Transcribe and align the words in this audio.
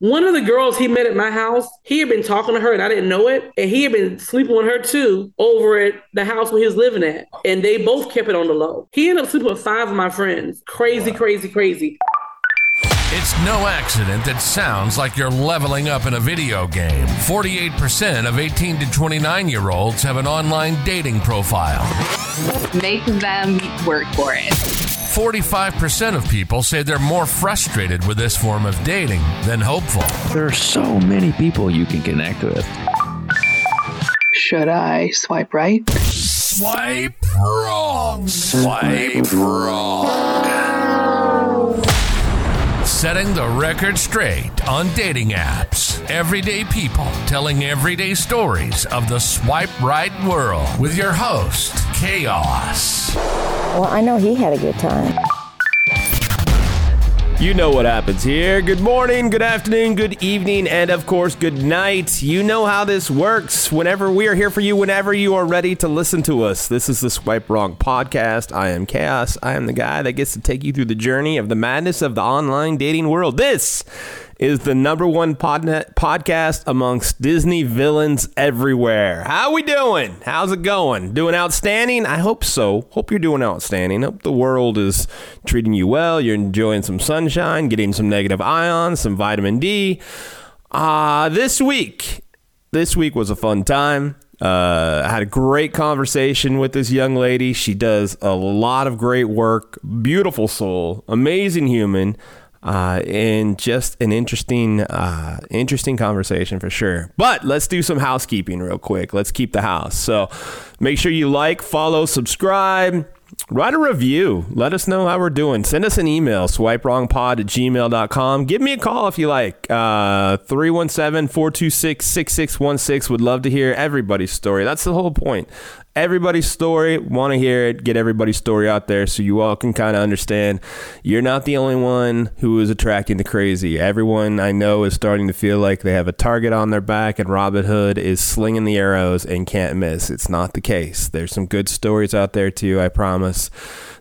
One 0.00 0.24
of 0.24 0.34
the 0.34 0.40
girls 0.40 0.76
he 0.76 0.88
met 0.88 1.06
at 1.06 1.14
my 1.14 1.30
house, 1.30 1.68
he 1.84 2.00
had 2.00 2.08
been 2.08 2.22
talking 2.22 2.54
to 2.54 2.60
her 2.60 2.72
and 2.72 2.82
I 2.82 2.88
didn't 2.88 3.08
know 3.08 3.28
it. 3.28 3.52
And 3.56 3.70
he 3.70 3.84
had 3.84 3.92
been 3.92 4.18
sleeping 4.18 4.56
with 4.56 4.66
her 4.66 4.78
too 4.80 5.32
over 5.38 5.78
at 5.78 5.94
the 6.12 6.24
house 6.24 6.50
where 6.50 6.60
he 6.60 6.66
was 6.66 6.76
living 6.76 7.04
at. 7.04 7.28
And 7.44 7.62
they 7.62 7.82
both 7.84 8.12
kept 8.12 8.28
it 8.28 8.34
on 8.34 8.48
the 8.48 8.54
low. 8.54 8.88
He 8.92 9.08
ended 9.08 9.24
up 9.24 9.30
sleeping 9.30 9.48
with 9.48 9.62
five 9.62 9.88
of 9.88 9.94
my 9.94 10.10
friends. 10.10 10.62
Crazy, 10.66 11.12
wow. 11.12 11.16
crazy, 11.16 11.48
crazy. 11.48 11.98
It's 13.16 13.32
no 13.44 13.68
accident 13.68 14.24
that 14.24 14.42
sounds 14.42 14.98
like 14.98 15.16
you're 15.16 15.30
leveling 15.30 15.88
up 15.88 16.04
in 16.04 16.14
a 16.14 16.20
video 16.20 16.66
game. 16.66 17.06
48% 17.06 18.26
of 18.26 18.40
18 18.40 18.80
to 18.80 18.90
29 18.90 19.48
year 19.48 19.70
olds 19.70 20.02
have 20.02 20.16
an 20.16 20.26
online 20.26 20.82
dating 20.84 21.20
profile. 21.20 21.84
Make 22.82 23.04
them 23.04 23.60
work 23.86 24.06
for 24.14 24.34
it. 24.36 24.83
45% 25.14 26.16
of 26.16 26.28
people 26.28 26.60
say 26.64 26.82
they're 26.82 26.98
more 26.98 27.24
frustrated 27.24 28.04
with 28.04 28.16
this 28.16 28.36
form 28.36 28.66
of 28.66 28.74
dating 28.82 29.20
than 29.44 29.60
hopeful. 29.60 30.02
There 30.34 30.46
are 30.46 30.50
so 30.50 30.98
many 30.98 31.30
people 31.30 31.70
you 31.70 31.86
can 31.86 32.02
connect 32.02 32.42
with. 32.42 32.66
Should 34.32 34.66
I 34.66 35.10
swipe 35.10 35.54
right? 35.54 35.88
Swipe 35.90 37.14
wrong. 37.36 38.26
Swipe 38.26 39.32
wrong 39.32 40.74
setting 43.04 43.34
the 43.34 43.46
record 43.46 43.98
straight 43.98 44.66
on 44.66 44.88
dating 44.94 45.30
apps. 45.30 46.02
Everyday 46.08 46.64
people 46.64 47.04
telling 47.26 47.64
everyday 47.64 48.14
stories 48.14 48.86
of 48.86 49.08
the 49.10 49.18
swipe 49.18 49.82
right 49.82 50.12
world 50.24 50.66
with 50.80 50.96
your 50.96 51.12
host, 51.12 51.83
Chaos. 51.94 53.14
Well, 53.14 53.84
I 53.84 54.00
know 54.00 54.18
he 54.18 54.34
had 54.34 54.52
a 54.52 54.58
good 54.58 54.74
time. 54.74 55.16
You 57.40 57.52
know 57.52 57.70
what 57.70 57.84
happens 57.84 58.22
here. 58.22 58.62
Good 58.62 58.80
morning, 58.80 59.28
good 59.28 59.42
afternoon, 59.42 59.96
good 59.96 60.22
evening, 60.22 60.66
and 60.66 60.90
of 60.90 61.04
course, 61.04 61.34
good 61.34 61.62
night. 61.62 62.22
You 62.22 62.42
know 62.42 62.64
how 62.64 62.84
this 62.84 63.10
works. 63.10 63.70
Whenever 63.70 64.10
we 64.10 64.28
are 64.28 64.34
here 64.34 64.50
for 64.50 64.60
you, 64.60 64.76
whenever 64.76 65.12
you 65.12 65.34
are 65.34 65.44
ready 65.44 65.74
to 65.76 65.88
listen 65.88 66.22
to 66.22 66.44
us. 66.44 66.68
This 66.68 66.88
is 66.88 67.00
the 67.00 67.10
Swipe 67.10 67.50
Wrong 67.50 67.76
podcast. 67.76 68.54
I 68.54 68.70
am 68.70 68.86
Chaos. 68.86 69.36
I 69.42 69.52
am 69.54 69.66
the 69.66 69.72
guy 69.72 70.00
that 70.02 70.12
gets 70.12 70.32
to 70.34 70.40
take 70.40 70.64
you 70.64 70.72
through 70.72 70.86
the 70.86 70.94
journey 70.94 71.36
of 71.36 71.48
the 71.48 71.54
madness 71.54 72.02
of 72.02 72.14
the 72.14 72.22
online 72.22 72.76
dating 72.76 73.08
world. 73.08 73.36
This 73.36 73.84
is 74.38 74.60
the 74.60 74.74
number 74.74 75.06
one 75.06 75.34
podcast 75.36 76.64
amongst 76.66 77.20
Disney 77.20 77.62
villains 77.62 78.28
everywhere. 78.36 79.22
How 79.24 79.52
we 79.52 79.62
doing? 79.62 80.16
How's 80.24 80.52
it 80.52 80.62
going? 80.62 81.14
Doing 81.14 81.34
outstanding? 81.34 82.06
I 82.06 82.18
hope 82.18 82.44
so. 82.44 82.88
Hope 82.90 83.10
you're 83.10 83.20
doing 83.20 83.42
outstanding. 83.42 84.02
Hope 84.02 84.22
the 84.22 84.32
world 84.32 84.76
is 84.76 85.06
treating 85.46 85.72
you 85.72 85.86
well. 85.86 86.20
You're 86.20 86.34
enjoying 86.34 86.82
some 86.82 86.98
sunshine, 86.98 87.68
getting 87.68 87.92
some 87.92 88.08
negative 88.08 88.40
ions, 88.40 89.00
some 89.00 89.16
vitamin 89.16 89.58
D. 89.58 90.00
Uh, 90.70 91.28
this 91.28 91.60
week, 91.60 92.24
this 92.72 92.96
week 92.96 93.14
was 93.14 93.30
a 93.30 93.36
fun 93.36 93.62
time. 93.62 94.16
Uh, 94.42 95.02
I 95.04 95.10
had 95.10 95.22
a 95.22 95.26
great 95.26 95.72
conversation 95.72 96.58
with 96.58 96.72
this 96.72 96.90
young 96.90 97.14
lady. 97.14 97.52
She 97.52 97.72
does 97.72 98.16
a 98.20 98.34
lot 98.34 98.88
of 98.88 98.98
great 98.98 99.24
work. 99.24 99.78
Beautiful 100.02 100.48
soul, 100.48 101.04
amazing 101.06 101.68
human 101.68 102.16
uh, 102.64 103.02
and 103.06 103.58
just 103.58 104.00
an 104.00 104.12
interesting, 104.12 104.80
uh, 104.80 105.38
interesting 105.50 105.96
conversation 105.96 106.58
for 106.58 106.70
sure. 106.70 107.12
But 107.16 107.44
let's 107.44 107.68
do 107.68 107.82
some 107.82 107.98
housekeeping 107.98 108.60
real 108.60 108.78
quick. 108.78 109.12
Let's 109.12 109.30
keep 109.30 109.52
the 109.52 109.62
house. 109.62 109.96
So 109.96 110.30
make 110.80 110.98
sure 110.98 111.12
you 111.12 111.30
like, 111.30 111.60
follow, 111.62 112.06
subscribe. 112.06 113.06
Write 113.50 113.74
a 113.74 113.78
review. 113.78 114.46
Let 114.50 114.72
us 114.72 114.86
know 114.86 115.08
how 115.08 115.18
we're 115.18 115.28
doing. 115.28 115.64
Send 115.64 115.84
us 115.84 115.98
an 115.98 116.06
email, 116.06 116.46
swipewrongpod 116.46 117.40
at 117.40 117.46
gmail.com. 117.46 118.44
Give 118.44 118.62
me 118.62 118.72
a 118.72 118.78
call 118.78 119.08
if 119.08 119.18
you 119.18 119.26
like. 119.28 119.68
Uh, 119.68 120.36
317 120.36 121.28
426 121.28 122.06
6616. 122.06 123.12
Would 123.12 123.20
love 123.20 123.42
to 123.42 123.50
hear 123.50 123.72
everybody's 123.72 124.30
story. 124.30 124.64
That's 124.64 124.84
the 124.84 124.92
whole 124.92 125.10
point 125.10 125.48
everybody's 125.96 126.50
story. 126.50 126.98
Want 126.98 127.32
to 127.32 127.38
hear 127.38 127.68
it, 127.68 127.84
get 127.84 127.96
everybody's 127.96 128.36
story 128.36 128.68
out 128.68 128.88
there 128.88 129.06
so 129.06 129.22
you 129.22 129.40
all 129.40 129.56
can 129.56 129.72
kind 129.72 129.96
of 129.96 130.02
understand 130.02 130.60
you're 131.02 131.22
not 131.22 131.44
the 131.44 131.56
only 131.56 131.76
one 131.76 132.30
who 132.38 132.58
is 132.60 132.70
attracting 132.70 133.16
the 133.16 133.24
crazy. 133.24 133.78
Everyone 133.78 134.40
I 134.40 134.52
know 134.52 134.84
is 134.84 134.94
starting 134.94 135.26
to 135.28 135.32
feel 135.32 135.58
like 135.58 135.82
they 135.82 135.92
have 135.92 136.08
a 136.08 136.12
target 136.12 136.52
on 136.52 136.70
their 136.70 136.80
back 136.80 137.18
and 137.18 137.28
Robin 137.28 137.64
Hood 137.64 137.98
is 137.98 138.20
slinging 138.20 138.64
the 138.64 138.76
arrows 138.76 139.24
and 139.24 139.46
can't 139.46 139.76
miss. 139.76 140.10
It's 140.10 140.28
not 140.28 140.54
the 140.54 140.60
case. 140.60 141.08
There's 141.08 141.32
some 141.32 141.46
good 141.46 141.68
stories 141.68 142.14
out 142.14 142.32
there 142.32 142.50
too, 142.50 142.80
I 142.80 142.88
promise. 142.88 143.50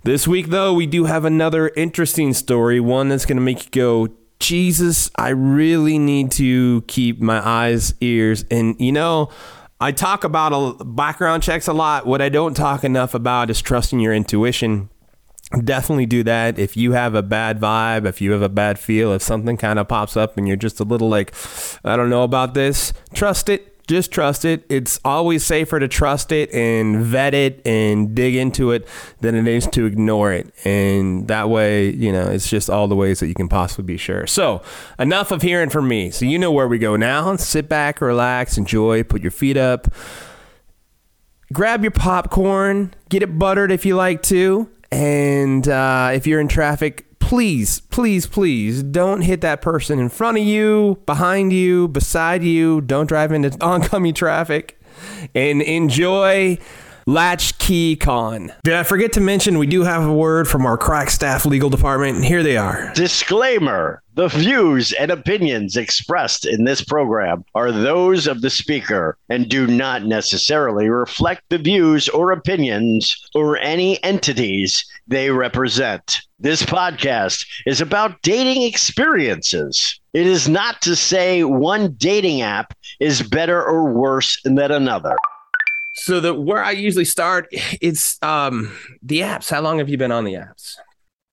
This 0.03 0.27
week, 0.27 0.47
though, 0.47 0.73
we 0.73 0.85
do 0.85 1.05
have 1.05 1.23
another 1.23 1.69
interesting 1.77 2.33
story, 2.33 2.79
one 2.79 3.07
that's 3.07 3.25
going 3.25 3.37
to 3.37 3.41
make 3.41 3.65
you 3.65 3.71
go, 3.71 4.09
Jesus, 4.39 5.09
I 5.15 5.29
really 5.29 5.97
need 5.97 6.31
to 6.31 6.81
keep 6.87 7.21
my 7.21 7.39
eyes, 7.47 7.93
ears, 8.01 8.43
and 8.51 8.75
you 8.77 8.91
know, 8.91 9.29
I 9.83 9.91
talk 9.91 10.23
about 10.23 10.53
a, 10.53 10.85
background 10.85 11.43
checks 11.43 11.67
a 11.67 11.73
lot. 11.73 12.05
What 12.05 12.21
I 12.21 12.29
don't 12.29 12.53
talk 12.53 12.85
enough 12.85 13.13
about 13.13 13.49
is 13.49 13.61
trusting 13.61 13.99
your 13.99 14.13
intuition. 14.13 14.89
Definitely 15.61 16.05
do 16.05 16.23
that. 16.23 16.57
If 16.57 16.77
you 16.77 16.93
have 16.93 17.15
a 17.15 17.21
bad 17.21 17.59
vibe, 17.59 18.07
if 18.07 18.21
you 18.21 18.31
have 18.31 18.41
a 18.41 18.47
bad 18.47 18.79
feel, 18.79 19.11
if 19.11 19.21
something 19.21 19.57
kind 19.57 19.77
of 19.77 19.89
pops 19.89 20.15
up 20.15 20.37
and 20.37 20.47
you're 20.47 20.55
just 20.55 20.79
a 20.79 20.85
little 20.85 21.09
like, 21.09 21.33
I 21.83 21.97
don't 21.97 22.09
know 22.09 22.23
about 22.23 22.53
this, 22.53 22.93
trust 23.13 23.49
it 23.49 23.72
just 23.87 24.11
trust 24.11 24.45
it. 24.45 24.65
It's 24.69 24.99
always 25.03 25.45
safer 25.45 25.79
to 25.79 25.87
trust 25.87 26.31
it 26.31 26.53
and 26.53 27.03
vet 27.03 27.33
it 27.33 27.61
and 27.65 28.15
dig 28.15 28.35
into 28.35 28.71
it 28.71 28.87
than 29.19 29.35
it 29.35 29.47
is 29.47 29.67
to 29.67 29.85
ignore 29.85 30.31
it. 30.31 30.53
And 30.65 31.27
that 31.27 31.49
way, 31.49 31.89
you 31.89 32.11
know, 32.11 32.29
it's 32.29 32.49
just 32.49 32.69
all 32.69 32.87
the 32.87 32.95
ways 32.95 33.19
that 33.19 33.27
you 33.27 33.33
can 33.33 33.49
possibly 33.49 33.83
be 33.83 33.97
sure. 33.97 34.25
So, 34.25 34.61
enough 34.97 35.31
of 35.31 35.41
hearing 35.41 35.69
from 35.69 35.87
me. 35.87 36.11
So, 36.11 36.25
you 36.25 36.39
know 36.39 36.51
where 36.51 36.67
we 36.67 36.77
go 36.77 36.95
now. 36.95 37.35
Sit 37.35 37.67
back, 37.67 37.99
relax, 37.99 38.57
enjoy, 38.57 39.03
put 39.03 39.21
your 39.21 39.31
feet 39.31 39.57
up, 39.57 39.87
grab 41.51 41.81
your 41.83 41.91
popcorn, 41.91 42.93
get 43.09 43.21
it 43.21 43.37
buttered 43.37 43.71
if 43.71 43.85
you 43.85 43.95
like 43.95 44.23
to. 44.23 44.69
And 44.91 45.67
uh, 45.67 46.11
if 46.13 46.27
you're 46.27 46.39
in 46.39 46.47
traffic, 46.47 47.05
please, 47.33 47.79
please, 47.89 48.27
please 48.27 48.83
don't 48.83 49.21
hit 49.21 49.41
that 49.41 49.59
person 49.59 49.97
in 49.97 50.07
front 50.07 50.37
of 50.37 50.43
you, 50.43 51.01
behind 51.07 51.51
you, 51.51 51.87
beside 51.87 52.43
you. 52.43 52.79
Don't 52.79 53.07
drive 53.07 53.31
into 53.31 53.49
oncoming 53.65 54.13
traffic 54.13 54.79
and 55.33 55.59
enjoy 55.63 56.59
Latchkey 57.07 57.95
Con. 57.95 58.53
Did 58.63 58.75
I 58.75 58.83
forget 58.83 59.13
to 59.13 59.19
mention 59.19 59.57
we 59.57 59.65
do 59.65 59.81
have 59.81 60.05
a 60.05 60.13
word 60.13 60.47
from 60.47 60.67
our 60.67 60.77
crack 60.77 61.09
staff 61.09 61.43
legal 61.43 61.71
department? 61.71 62.23
Here 62.23 62.43
they 62.43 62.55
are. 62.55 62.93
Disclaimer 62.93 64.02
the 64.15 64.27
views 64.27 64.93
and 64.93 65.09
opinions 65.09 65.75
expressed 65.75 66.45
in 66.45 66.65
this 66.65 66.83
program 66.83 67.43
are 67.55 67.71
those 67.71 68.27
of 68.27 68.41
the 68.41 68.49
speaker 68.49 69.17
and 69.29 69.49
do 69.49 69.65
not 69.65 70.03
necessarily 70.03 70.87
reflect 70.89 71.41
the 71.49 71.57
views 71.57 72.09
or 72.09 72.31
opinions 72.31 73.15
or 73.33 73.57
any 73.57 74.01
entities 74.03 74.85
they 75.07 75.31
represent. 75.31 76.21
This 76.39 76.61
podcast 76.61 77.45
is 77.65 77.81
about 77.81 78.21
dating 78.21 78.63
experiences. 78.63 79.99
It 80.13 80.27
is 80.27 80.47
not 80.47 80.81
to 80.83 80.95
say 80.95 81.43
one 81.43 81.93
dating 81.93 82.41
app 82.41 82.73
is 82.99 83.23
better 83.23 83.63
or 83.63 83.91
worse 83.91 84.39
than 84.43 84.59
another. 84.59 85.15
So 85.95 86.19
the 86.19 86.33
where 86.33 86.63
I 86.63 86.71
usually 86.71 87.05
start, 87.05 87.47
it's 87.51 88.21
um 88.21 88.75
the 89.01 89.21
apps. 89.21 89.49
How 89.49 89.61
long 89.61 89.79
have 89.79 89.89
you 89.89 89.97
been 89.97 90.11
on 90.11 90.23
the 90.25 90.33
apps? 90.33 90.75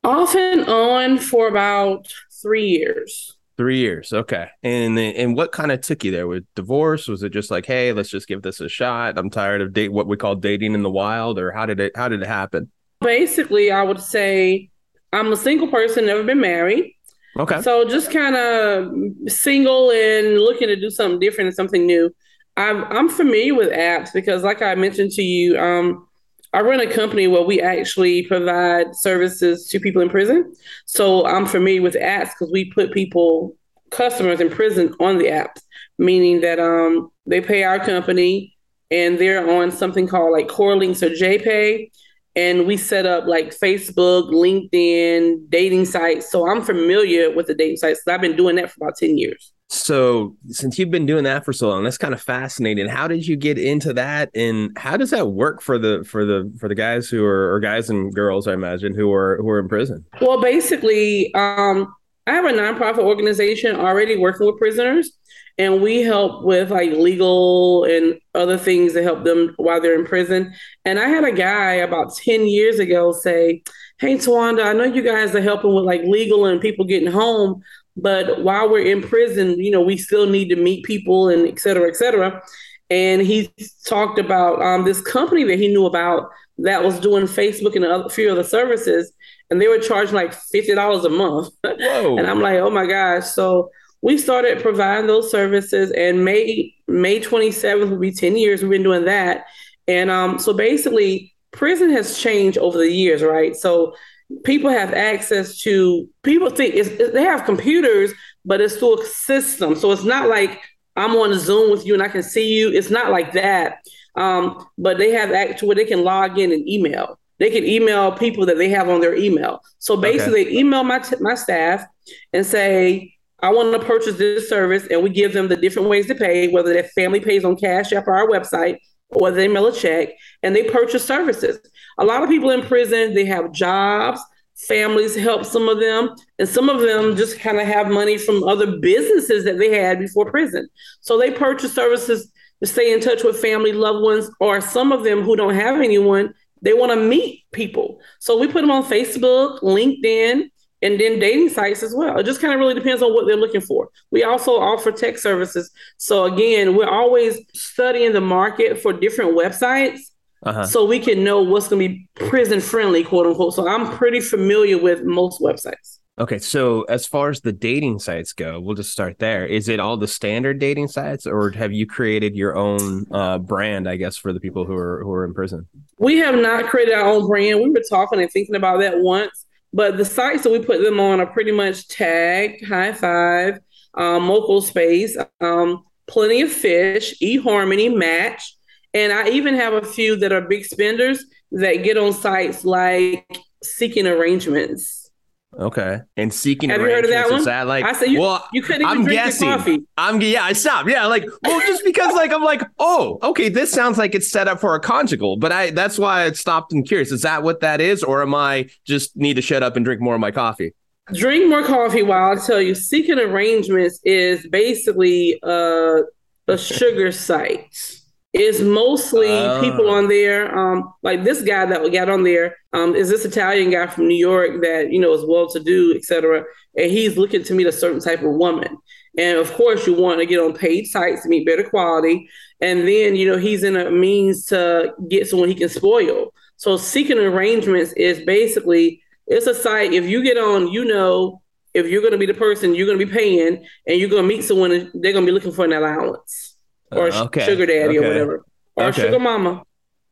Off 0.02 0.34
and 0.34 0.66
on 0.66 1.18
for 1.18 1.46
about 1.46 2.10
three 2.40 2.66
years. 2.66 3.36
Three 3.56 3.78
years, 3.78 4.12
okay. 4.12 4.48
And 4.62 4.98
and 4.98 5.36
what 5.36 5.52
kind 5.52 5.70
of 5.70 5.82
took 5.82 6.02
you 6.02 6.10
there? 6.10 6.26
With 6.26 6.46
divorce? 6.54 7.08
Was 7.08 7.22
it 7.22 7.30
just 7.30 7.50
like, 7.50 7.66
hey, 7.66 7.92
let's 7.92 8.08
just 8.08 8.26
give 8.26 8.40
this 8.40 8.60
a 8.60 8.68
shot? 8.70 9.18
I'm 9.18 9.28
tired 9.28 9.60
of 9.60 9.74
date 9.74 9.92
what 9.92 10.06
we 10.06 10.16
call 10.16 10.34
dating 10.34 10.72
in 10.72 10.82
the 10.82 10.90
wild, 10.90 11.38
or 11.38 11.52
how 11.52 11.66
did 11.66 11.78
it 11.78 11.92
how 11.94 12.08
did 12.08 12.22
it 12.22 12.26
happen? 12.26 12.70
Basically, 13.02 13.70
I 13.70 13.82
would 13.82 14.00
say 14.00 14.70
I'm 15.12 15.30
a 15.32 15.36
single 15.36 15.68
person, 15.68 16.06
never 16.06 16.22
been 16.22 16.40
married. 16.40 16.94
Okay. 17.38 17.60
So 17.62 17.86
just 17.86 18.10
kind 18.10 18.36
of 18.36 18.92
single 19.30 19.90
and 19.90 20.38
looking 20.38 20.68
to 20.68 20.76
do 20.76 20.90
something 20.90 21.18
different 21.18 21.48
and 21.48 21.54
something 21.54 21.86
new. 21.86 22.14
I'm 22.56 22.84
I'm 22.84 23.08
familiar 23.08 23.54
with 23.54 23.70
apps 23.70 24.12
because, 24.12 24.42
like 24.42 24.62
I 24.62 24.74
mentioned 24.74 25.12
to 25.12 25.22
you, 25.22 25.58
um, 25.58 26.06
I 26.52 26.62
run 26.62 26.80
a 26.80 26.92
company 26.92 27.28
where 27.28 27.42
we 27.42 27.60
actually 27.60 28.26
provide 28.26 28.96
services 28.96 29.68
to 29.68 29.78
people 29.78 30.02
in 30.02 30.08
prison. 30.08 30.52
So 30.84 31.24
I'm 31.26 31.46
familiar 31.46 31.82
with 31.82 31.94
apps 31.94 32.30
because 32.30 32.50
we 32.52 32.70
put 32.72 32.92
people, 32.92 33.56
customers 33.90 34.40
in 34.40 34.50
prison 34.50 34.94
on 35.00 35.18
the 35.18 35.26
apps, 35.26 35.62
meaning 35.98 36.40
that 36.40 36.58
um, 36.58 37.10
they 37.26 37.40
pay 37.40 37.62
our 37.62 37.78
company 37.78 38.56
and 38.90 39.18
they're 39.18 39.48
on 39.48 39.70
something 39.70 40.08
called 40.08 40.32
like 40.32 40.48
CorrLinks 40.48 41.02
or 41.02 41.10
JPay. 41.10 41.90
And 42.36 42.66
we 42.66 42.76
set 42.76 43.06
up 43.06 43.26
like 43.26 43.56
Facebook, 43.56 44.32
LinkedIn, 44.32 45.50
dating 45.50 45.84
sites. 45.84 46.30
So 46.30 46.48
I'm 46.48 46.62
familiar 46.62 47.34
with 47.34 47.46
the 47.46 47.54
dating 47.54 47.76
sites. 47.76 48.02
I've 48.08 48.20
been 48.20 48.36
doing 48.36 48.56
that 48.56 48.70
for 48.70 48.84
about 48.84 48.96
10 48.96 49.18
years. 49.18 49.52
So, 49.72 50.36
since 50.48 50.80
you've 50.80 50.90
been 50.90 51.06
doing 51.06 51.22
that 51.24 51.44
for 51.44 51.52
so 51.52 51.68
long, 51.68 51.84
that's 51.84 51.96
kind 51.96 52.12
of 52.12 52.20
fascinating. 52.20 52.88
How 52.88 53.06
did 53.06 53.24
you 53.24 53.36
get 53.36 53.56
into 53.56 53.92
that, 53.92 54.28
and 54.34 54.76
how 54.76 54.96
does 54.96 55.10
that 55.10 55.28
work 55.28 55.62
for 55.62 55.78
the 55.78 56.02
for 56.04 56.24
the 56.24 56.52
for 56.58 56.68
the 56.68 56.74
guys 56.74 57.08
who 57.08 57.24
are 57.24 57.54
or 57.54 57.60
guys 57.60 57.88
and 57.88 58.12
girls, 58.12 58.48
I 58.48 58.54
imagine, 58.54 58.96
who 58.96 59.12
are 59.12 59.36
who 59.36 59.48
are 59.48 59.60
in 59.60 59.68
prison? 59.68 60.04
Well, 60.20 60.40
basically, 60.40 61.32
um, 61.34 61.94
I 62.26 62.32
have 62.32 62.46
a 62.46 62.48
nonprofit 62.48 62.98
organization 62.98 63.76
already 63.76 64.16
working 64.16 64.48
with 64.48 64.58
prisoners, 64.58 65.12
and 65.56 65.80
we 65.80 66.00
help 66.00 66.42
with 66.42 66.70
like 66.70 66.90
legal 66.92 67.84
and 67.84 68.18
other 68.34 68.56
things 68.56 68.94
to 68.94 69.02
help 69.02 69.24
them 69.24 69.54
while 69.56 69.80
they're 69.80 69.98
in 69.98 70.06
prison. 70.06 70.54
And 70.84 70.98
I 70.98 71.08
had 71.08 71.22
a 71.24 71.32
guy 71.32 71.74
about 71.74 72.14
10 72.16 72.46
years 72.46 72.78
ago 72.78 73.12
say, 73.12 73.62
Hey, 73.98 74.16
Tawanda, 74.16 74.64
I 74.64 74.72
know 74.72 74.84
you 74.84 75.02
guys 75.02 75.34
are 75.34 75.42
helping 75.42 75.74
with 75.74 75.84
like 75.84 76.02
legal 76.04 76.46
and 76.46 76.60
people 76.60 76.86
getting 76.86 77.12
home, 77.12 77.62
but 77.96 78.42
while 78.42 78.70
we're 78.70 78.86
in 78.86 79.02
prison, 79.02 79.58
you 79.58 79.70
know, 79.70 79.80
we 79.80 79.96
still 79.96 80.26
need 80.26 80.48
to 80.48 80.56
meet 80.56 80.84
people 80.84 81.28
and 81.28 81.46
et 81.46 81.58
cetera, 81.58 81.88
et 81.88 81.96
cetera. 81.96 82.42
And 82.88 83.22
he 83.22 83.52
talked 83.86 84.18
about 84.18 84.60
um, 84.62 84.84
this 84.84 85.00
company 85.00 85.44
that 85.44 85.58
he 85.58 85.68
knew 85.68 85.86
about 85.86 86.30
that 86.58 86.82
was 86.82 86.98
doing 86.98 87.24
Facebook 87.24 87.76
and 87.76 87.84
a 87.84 88.08
few 88.08 88.30
other 88.30 88.44
services, 88.44 89.12
and 89.50 89.60
they 89.60 89.68
were 89.68 89.78
charging 89.78 90.14
like 90.14 90.34
fifty 90.34 90.74
dollars 90.74 91.04
a 91.04 91.10
month. 91.10 91.52
and 91.64 92.26
I'm 92.26 92.40
like, 92.40 92.58
oh 92.58 92.70
my 92.70 92.86
gosh! 92.86 93.26
So 93.26 93.70
we 94.02 94.18
started 94.18 94.60
providing 94.60 95.06
those 95.06 95.30
services, 95.30 95.90
and 95.92 96.24
May 96.24 96.74
May 96.88 97.20
27th 97.20 97.90
will 97.90 97.98
be 97.98 98.12
10 98.12 98.36
years. 98.36 98.62
We've 98.62 98.70
been 98.70 98.82
doing 98.82 99.04
that, 99.04 99.44
and 99.86 100.10
um, 100.10 100.38
so 100.38 100.52
basically, 100.52 101.34
prison 101.52 101.90
has 101.90 102.18
changed 102.18 102.58
over 102.58 102.78
the 102.78 102.90
years, 102.90 103.22
right? 103.22 103.54
So 103.54 103.94
people 104.44 104.70
have 104.70 104.92
access 104.94 105.58
to 105.62 106.08
people 106.22 106.50
think 106.50 106.74
it's, 106.74 107.12
they 107.12 107.22
have 107.22 107.44
computers, 107.44 108.12
but 108.44 108.60
it's 108.60 108.76
through 108.76 109.00
a 109.00 109.04
system. 109.04 109.74
So 109.74 109.92
it's 109.92 110.04
not 110.04 110.28
like 110.28 110.60
I'm 110.96 111.14
on 111.16 111.32
a 111.32 111.38
Zoom 111.38 111.70
with 111.70 111.86
you 111.86 111.94
and 111.94 112.02
I 112.02 112.08
can 112.08 112.22
see 112.22 112.54
you. 112.54 112.70
It's 112.70 112.90
not 112.90 113.10
like 113.10 113.32
that. 113.32 113.78
Um, 114.16 114.66
but 114.76 114.98
they 114.98 115.10
have 115.12 115.30
access 115.32 115.62
where 115.62 115.76
they 115.76 115.84
can 115.84 116.04
log 116.04 116.38
in 116.38 116.52
and 116.52 116.68
email. 116.68 117.18
They 117.38 117.50
can 117.50 117.64
email 117.64 118.12
people 118.12 118.44
that 118.46 118.58
they 118.58 118.68
have 118.68 118.88
on 118.88 119.00
their 119.00 119.14
email. 119.14 119.60
So 119.78 119.96
basically, 119.96 120.46
okay. 120.46 120.58
email 120.58 120.84
my 120.84 120.98
t- 120.98 121.16
my 121.20 121.34
staff 121.34 121.86
and 122.34 122.44
say, 122.44 123.14
"I 123.40 123.50
want 123.50 123.72
to 123.72 123.86
purchase 123.86 124.18
this 124.18 124.48
service," 124.48 124.86
and 124.90 125.02
we 125.02 125.08
give 125.08 125.32
them 125.32 125.48
the 125.48 125.56
different 125.56 125.88
ways 125.88 126.06
to 126.08 126.14
pay, 126.14 126.48
whether 126.48 126.72
their 126.72 126.84
family 126.84 127.20
pays 127.20 127.44
on 127.44 127.56
Cash 127.56 127.92
App 127.92 128.08
or 128.08 128.14
our 128.14 128.28
website, 128.28 128.78
or 129.08 129.30
they 129.30 129.48
mail 129.48 129.68
a 129.68 129.72
check, 129.72 130.10
and 130.42 130.54
they 130.54 130.64
purchase 130.64 131.04
services. 131.04 131.58
A 132.00 132.04
lot 132.04 132.22
of 132.22 132.28
people 132.28 132.50
in 132.50 132.62
prison 132.62 133.14
they 133.14 133.24
have 133.26 133.52
jobs 133.52 134.20
families 134.68 135.14
help 135.14 135.44
some 135.44 135.68
of 135.68 135.80
them 135.80 136.14
and 136.38 136.48
some 136.48 136.68
of 136.68 136.80
them 136.80 137.16
just 137.16 137.38
kind 137.40 137.58
of 137.58 137.66
have 137.66 137.88
money 137.88 138.18
from 138.18 138.42
other 138.44 138.78
businesses 138.78 139.44
that 139.44 139.58
they 139.58 139.70
had 139.70 139.98
before 139.98 140.30
prison. 140.30 140.68
So 141.00 141.18
they 141.18 141.30
purchase 141.30 141.74
services 141.74 142.30
to 142.60 142.66
stay 142.66 142.92
in 142.92 143.00
touch 143.00 143.24
with 143.24 143.40
family 143.40 143.72
loved 143.72 144.02
ones 144.02 144.30
or 144.38 144.60
some 144.60 144.92
of 144.92 145.02
them 145.02 145.22
who 145.22 145.36
don't 145.36 145.54
have 145.54 145.80
anyone 145.80 146.34
they 146.62 146.74
want 146.74 146.92
to 146.92 146.96
meet 146.96 147.44
people. 147.52 148.00
So 148.18 148.38
we 148.38 148.46
put 148.46 148.60
them 148.60 148.70
on 148.70 148.84
facebook 148.84 149.60
linkedin 149.60 150.50
and 150.82 150.98
then 150.98 151.18
dating 151.18 151.50
sites 151.50 151.82
as 151.82 151.94
well. 151.94 152.18
It 152.18 152.24
just 152.24 152.40
kind 152.40 152.52
of 152.52 152.60
really 152.60 152.74
depends 152.74 153.02
on 153.02 153.14
what 153.14 153.26
they're 153.26 153.36
looking 153.36 153.60
for. 153.60 153.88
We 154.10 154.24
also 154.24 154.52
offer 154.52 154.92
tech 154.92 155.16
services. 155.16 155.70
So 155.96 156.24
again 156.24 156.76
we're 156.76 156.88
always 156.88 157.38
studying 157.54 158.12
the 158.12 158.20
market 158.20 158.78
for 158.78 158.92
different 158.92 159.36
websites 159.36 160.00
uh-huh. 160.42 160.66
so 160.66 160.84
we 160.84 160.98
can 160.98 161.22
know 161.22 161.42
what's 161.42 161.68
going 161.68 161.82
to 161.82 161.88
be 161.88 162.08
prison 162.28 162.60
friendly, 162.60 163.04
quote 163.04 163.26
unquote. 163.26 163.54
So 163.54 163.68
I'm 163.68 163.96
pretty 163.96 164.20
familiar 164.20 164.78
with 164.78 165.02
most 165.02 165.40
websites. 165.40 165.98
Okay, 166.18 166.38
so 166.38 166.82
as 166.82 167.06
far 167.06 167.30
as 167.30 167.40
the 167.40 167.52
dating 167.52 167.98
sites 167.98 168.34
go, 168.34 168.60
we'll 168.60 168.74
just 168.74 168.92
start 168.92 169.18
there. 169.18 169.46
Is 169.46 169.68
it 169.68 169.80
all 169.80 169.96
the 169.96 170.06
standard 170.06 170.58
dating 170.58 170.88
sites, 170.88 171.26
or 171.26 171.50
have 171.52 171.72
you 171.72 171.86
created 171.86 172.36
your 172.36 172.56
own 172.58 173.06
uh, 173.10 173.38
brand? 173.38 173.88
I 173.88 173.96
guess 173.96 174.18
for 174.18 174.32
the 174.34 174.40
people 174.40 174.66
who 174.66 174.74
are 174.74 175.02
who 175.02 175.10
are 175.12 175.24
in 175.24 175.32
prison. 175.32 175.66
We 175.98 176.18
have 176.18 176.34
not 176.34 176.66
created 176.66 176.92
our 176.92 177.08
own 177.08 177.26
brand. 177.26 177.60
We 177.60 177.70
were 177.70 177.82
talking 177.88 178.20
and 178.20 178.30
thinking 178.30 178.54
about 178.54 178.80
that 178.80 178.98
once, 179.00 179.46
but 179.72 179.96
the 179.96 180.04
sites 180.04 180.42
that 180.42 180.52
we 180.52 180.58
put 180.58 180.82
them 180.82 181.00
on 181.00 181.20
are 181.20 181.26
pretty 181.26 181.52
much 181.52 181.88
Tag, 181.88 182.66
Hi5, 182.66 183.58
um, 183.94 184.28
MocoSpace, 184.28 185.26
um, 185.40 185.84
Plenty 186.06 186.42
of 186.42 186.52
Fish, 186.52 187.18
eHarmony, 187.20 187.96
Match, 187.96 188.56
and 188.94 189.12
I 189.12 189.28
even 189.28 189.54
have 189.54 189.74
a 189.74 189.84
few 189.84 190.16
that 190.16 190.32
are 190.32 190.40
big 190.40 190.64
spenders 190.64 191.24
that 191.52 191.76
get 191.82 191.96
on 191.96 192.12
sites 192.12 192.64
like 192.64 193.26
seeking 193.62 194.06
arrangements. 194.06 195.10
Okay. 195.58 196.00
And 196.16 196.32
seeking 196.32 196.70
Have 196.70 196.80
you 196.80 196.86
heard 196.86 197.04
of 197.04 197.10
that 197.10 197.28
one? 197.28 197.42
That 197.44 197.66
like 197.66 197.84
I 197.84 197.92
said 197.92 198.06
you, 198.10 198.20
well, 198.20 198.46
you 198.52 198.62
couldn't 198.62 198.82
even 198.82 198.98
I'm 198.98 199.04
drink 199.04 199.18
guessing. 199.18 199.48
coffee. 199.48 199.82
I'm 199.98 200.20
yeah, 200.20 200.44
I 200.44 200.52
stopped. 200.52 200.88
Yeah, 200.88 201.06
like 201.06 201.24
well, 201.42 201.60
just 201.66 201.84
because 201.84 202.14
like 202.14 202.32
I'm 202.32 202.44
like, 202.44 202.62
oh, 202.78 203.18
okay, 203.22 203.48
this 203.48 203.72
sounds 203.72 203.98
like 203.98 204.14
it's 204.14 204.30
set 204.30 204.46
up 204.46 204.60
for 204.60 204.76
a 204.76 204.80
conjugal, 204.80 205.36
but 205.36 205.50
I 205.50 205.70
that's 205.70 205.98
why 205.98 206.24
I 206.24 206.32
stopped 206.32 206.72
and 206.72 206.86
curious. 206.86 207.10
Is 207.10 207.22
that 207.22 207.42
what 207.42 207.60
that 207.60 207.80
is, 207.80 208.04
or 208.04 208.22
am 208.22 208.32
I 208.34 208.68
just 208.84 209.16
need 209.16 209.34
to 209.34 209.42
shut 209.42 209.64
up 209.64 209.74
and 209.74 209.84
drink 209.84 210.00
more 210.00 210.14
of 210.14 210.20
my 210.20 210.30
coffee? 210.30 210.72
Drink 211.12 211.48
more 211.48 211.64
coffee 211.64 212.04
while 212.04 212.30
I 212.30 212.36
tell 212.36 212.62
you, 212.62 212.76
seeking 212.76 213.18
arrangements 213.18 213.98
is 214.04 214.46
basically 214.46 215.40
uh, 215.42 216.02
a 216.46 216.56
sugar 216.56 217.10
site 217.10 217.99
is 218.32 218.60
mostly 218.60 219.28
people 219.60 219.90
on 219.90 220.08
there. 220.08 220.56
Um, 220.56 220.92
like 221.02 221.24
this 221.24 221.42
guy 221.42 221.66
that 221.66 221.82
we 221.82 221.90
got 221.90 222.08
on 222.08 222.22
there 222.22 222.56
um, 222.72 222.94
is 222.94 223.08
this 223.08 223.24
Italian 223.24 223.70
guy 223.70 223.88
from 223.88 224.06
New 224.06 224.16
York 224.16 224.62
that 224.62 224.92
you 224.92 225.00
know 225.00 225.12
is 225.12 225.24
well 225.26 225.48
to 225.50 225.60
do, 225.60 225.94
etc. 225.96 226.44
And 226.76 226.90
he's 226.90 227.16
looking 227.16 227.42
to 227.44 227.54
meet 227.54 227.66
a 227.66 227.72
certain 227.72 228.00
type 228.00 228.22
of 228.22 228.32
woman. 228.32 228.78
And 229.18 229.38
of 229.38 229.52
course, 229.54 229.86
you 229.86 229.94
want 229.94 230.20
to 230.20 230.26
get 230.26 230.38
on 230.38 230.54
paid 230.54 230.86
sites 230.86 231.22
to 231.22 231.28
meet 231.28 231.46
better 231.46 231.68
quality. 231.68 232.28
And 232.60 232.86
then 232.86 233.16
you 233.16 233.28
know 233.28 233.36
he's 233.36 233.64
in 233.64 233.76
a 233.76 233.90
means 233.90 234.46
to 234.46 234.94
get 235.08 235.28
someone 235.28 235.48
he 235.48 235.54
can 235.56 235.68
spoil. 235.68 236.32
So 236.56 236.76
seeking 236.76 237.18
arrangements 237.18 237.92
is 237.94 238.22
basically 238.24 239.02
it's 239.26 239.46
a 239.46 239.54
site. 239.54 239.92
If 239.92 240.08
you 240.08 240.22
get 240.22 240.38
on, 240.38 240.68
you 240.68 240.84
know, 240.84 241.42
if 241.74 241.86
you're 241.86 242.02
going 242.02 242.12
to 242.12 242.18
be 242.18 242.26
the 242.26 242.34
person 242.34 242.74
you're 242.76 242.86
going 242.86 242.98
to 242.98 243.06
be 243.06 243.12
paying, 243.12 243.64
and 243.88 243.98
you're 243.98 244.08
going 244.08 244.22
to 244.22 244.28
meet 244.28 244.44
someone, 244.44 244.90
they're 244.94 245.12
going 245.12 245.26
to 245.26 245.32
be 245.32 245.34
looking 245.34 245.52
for 245.52 245.64
an 245.64 245.72
allowance 245.72 246.49
or 246.90 247.10
uh, 247.10 247.24
okay. 247.24 247.44
sugar 247.44 247.66
daddy 247.66 247.98
okay. 247.98 248.06
or 248.06 248.08
whatever, 248.08 248.44
or 248.76 248.84
okay. 248.84 249.02
sugar 249.02 249.18
mama. 249.18 249.62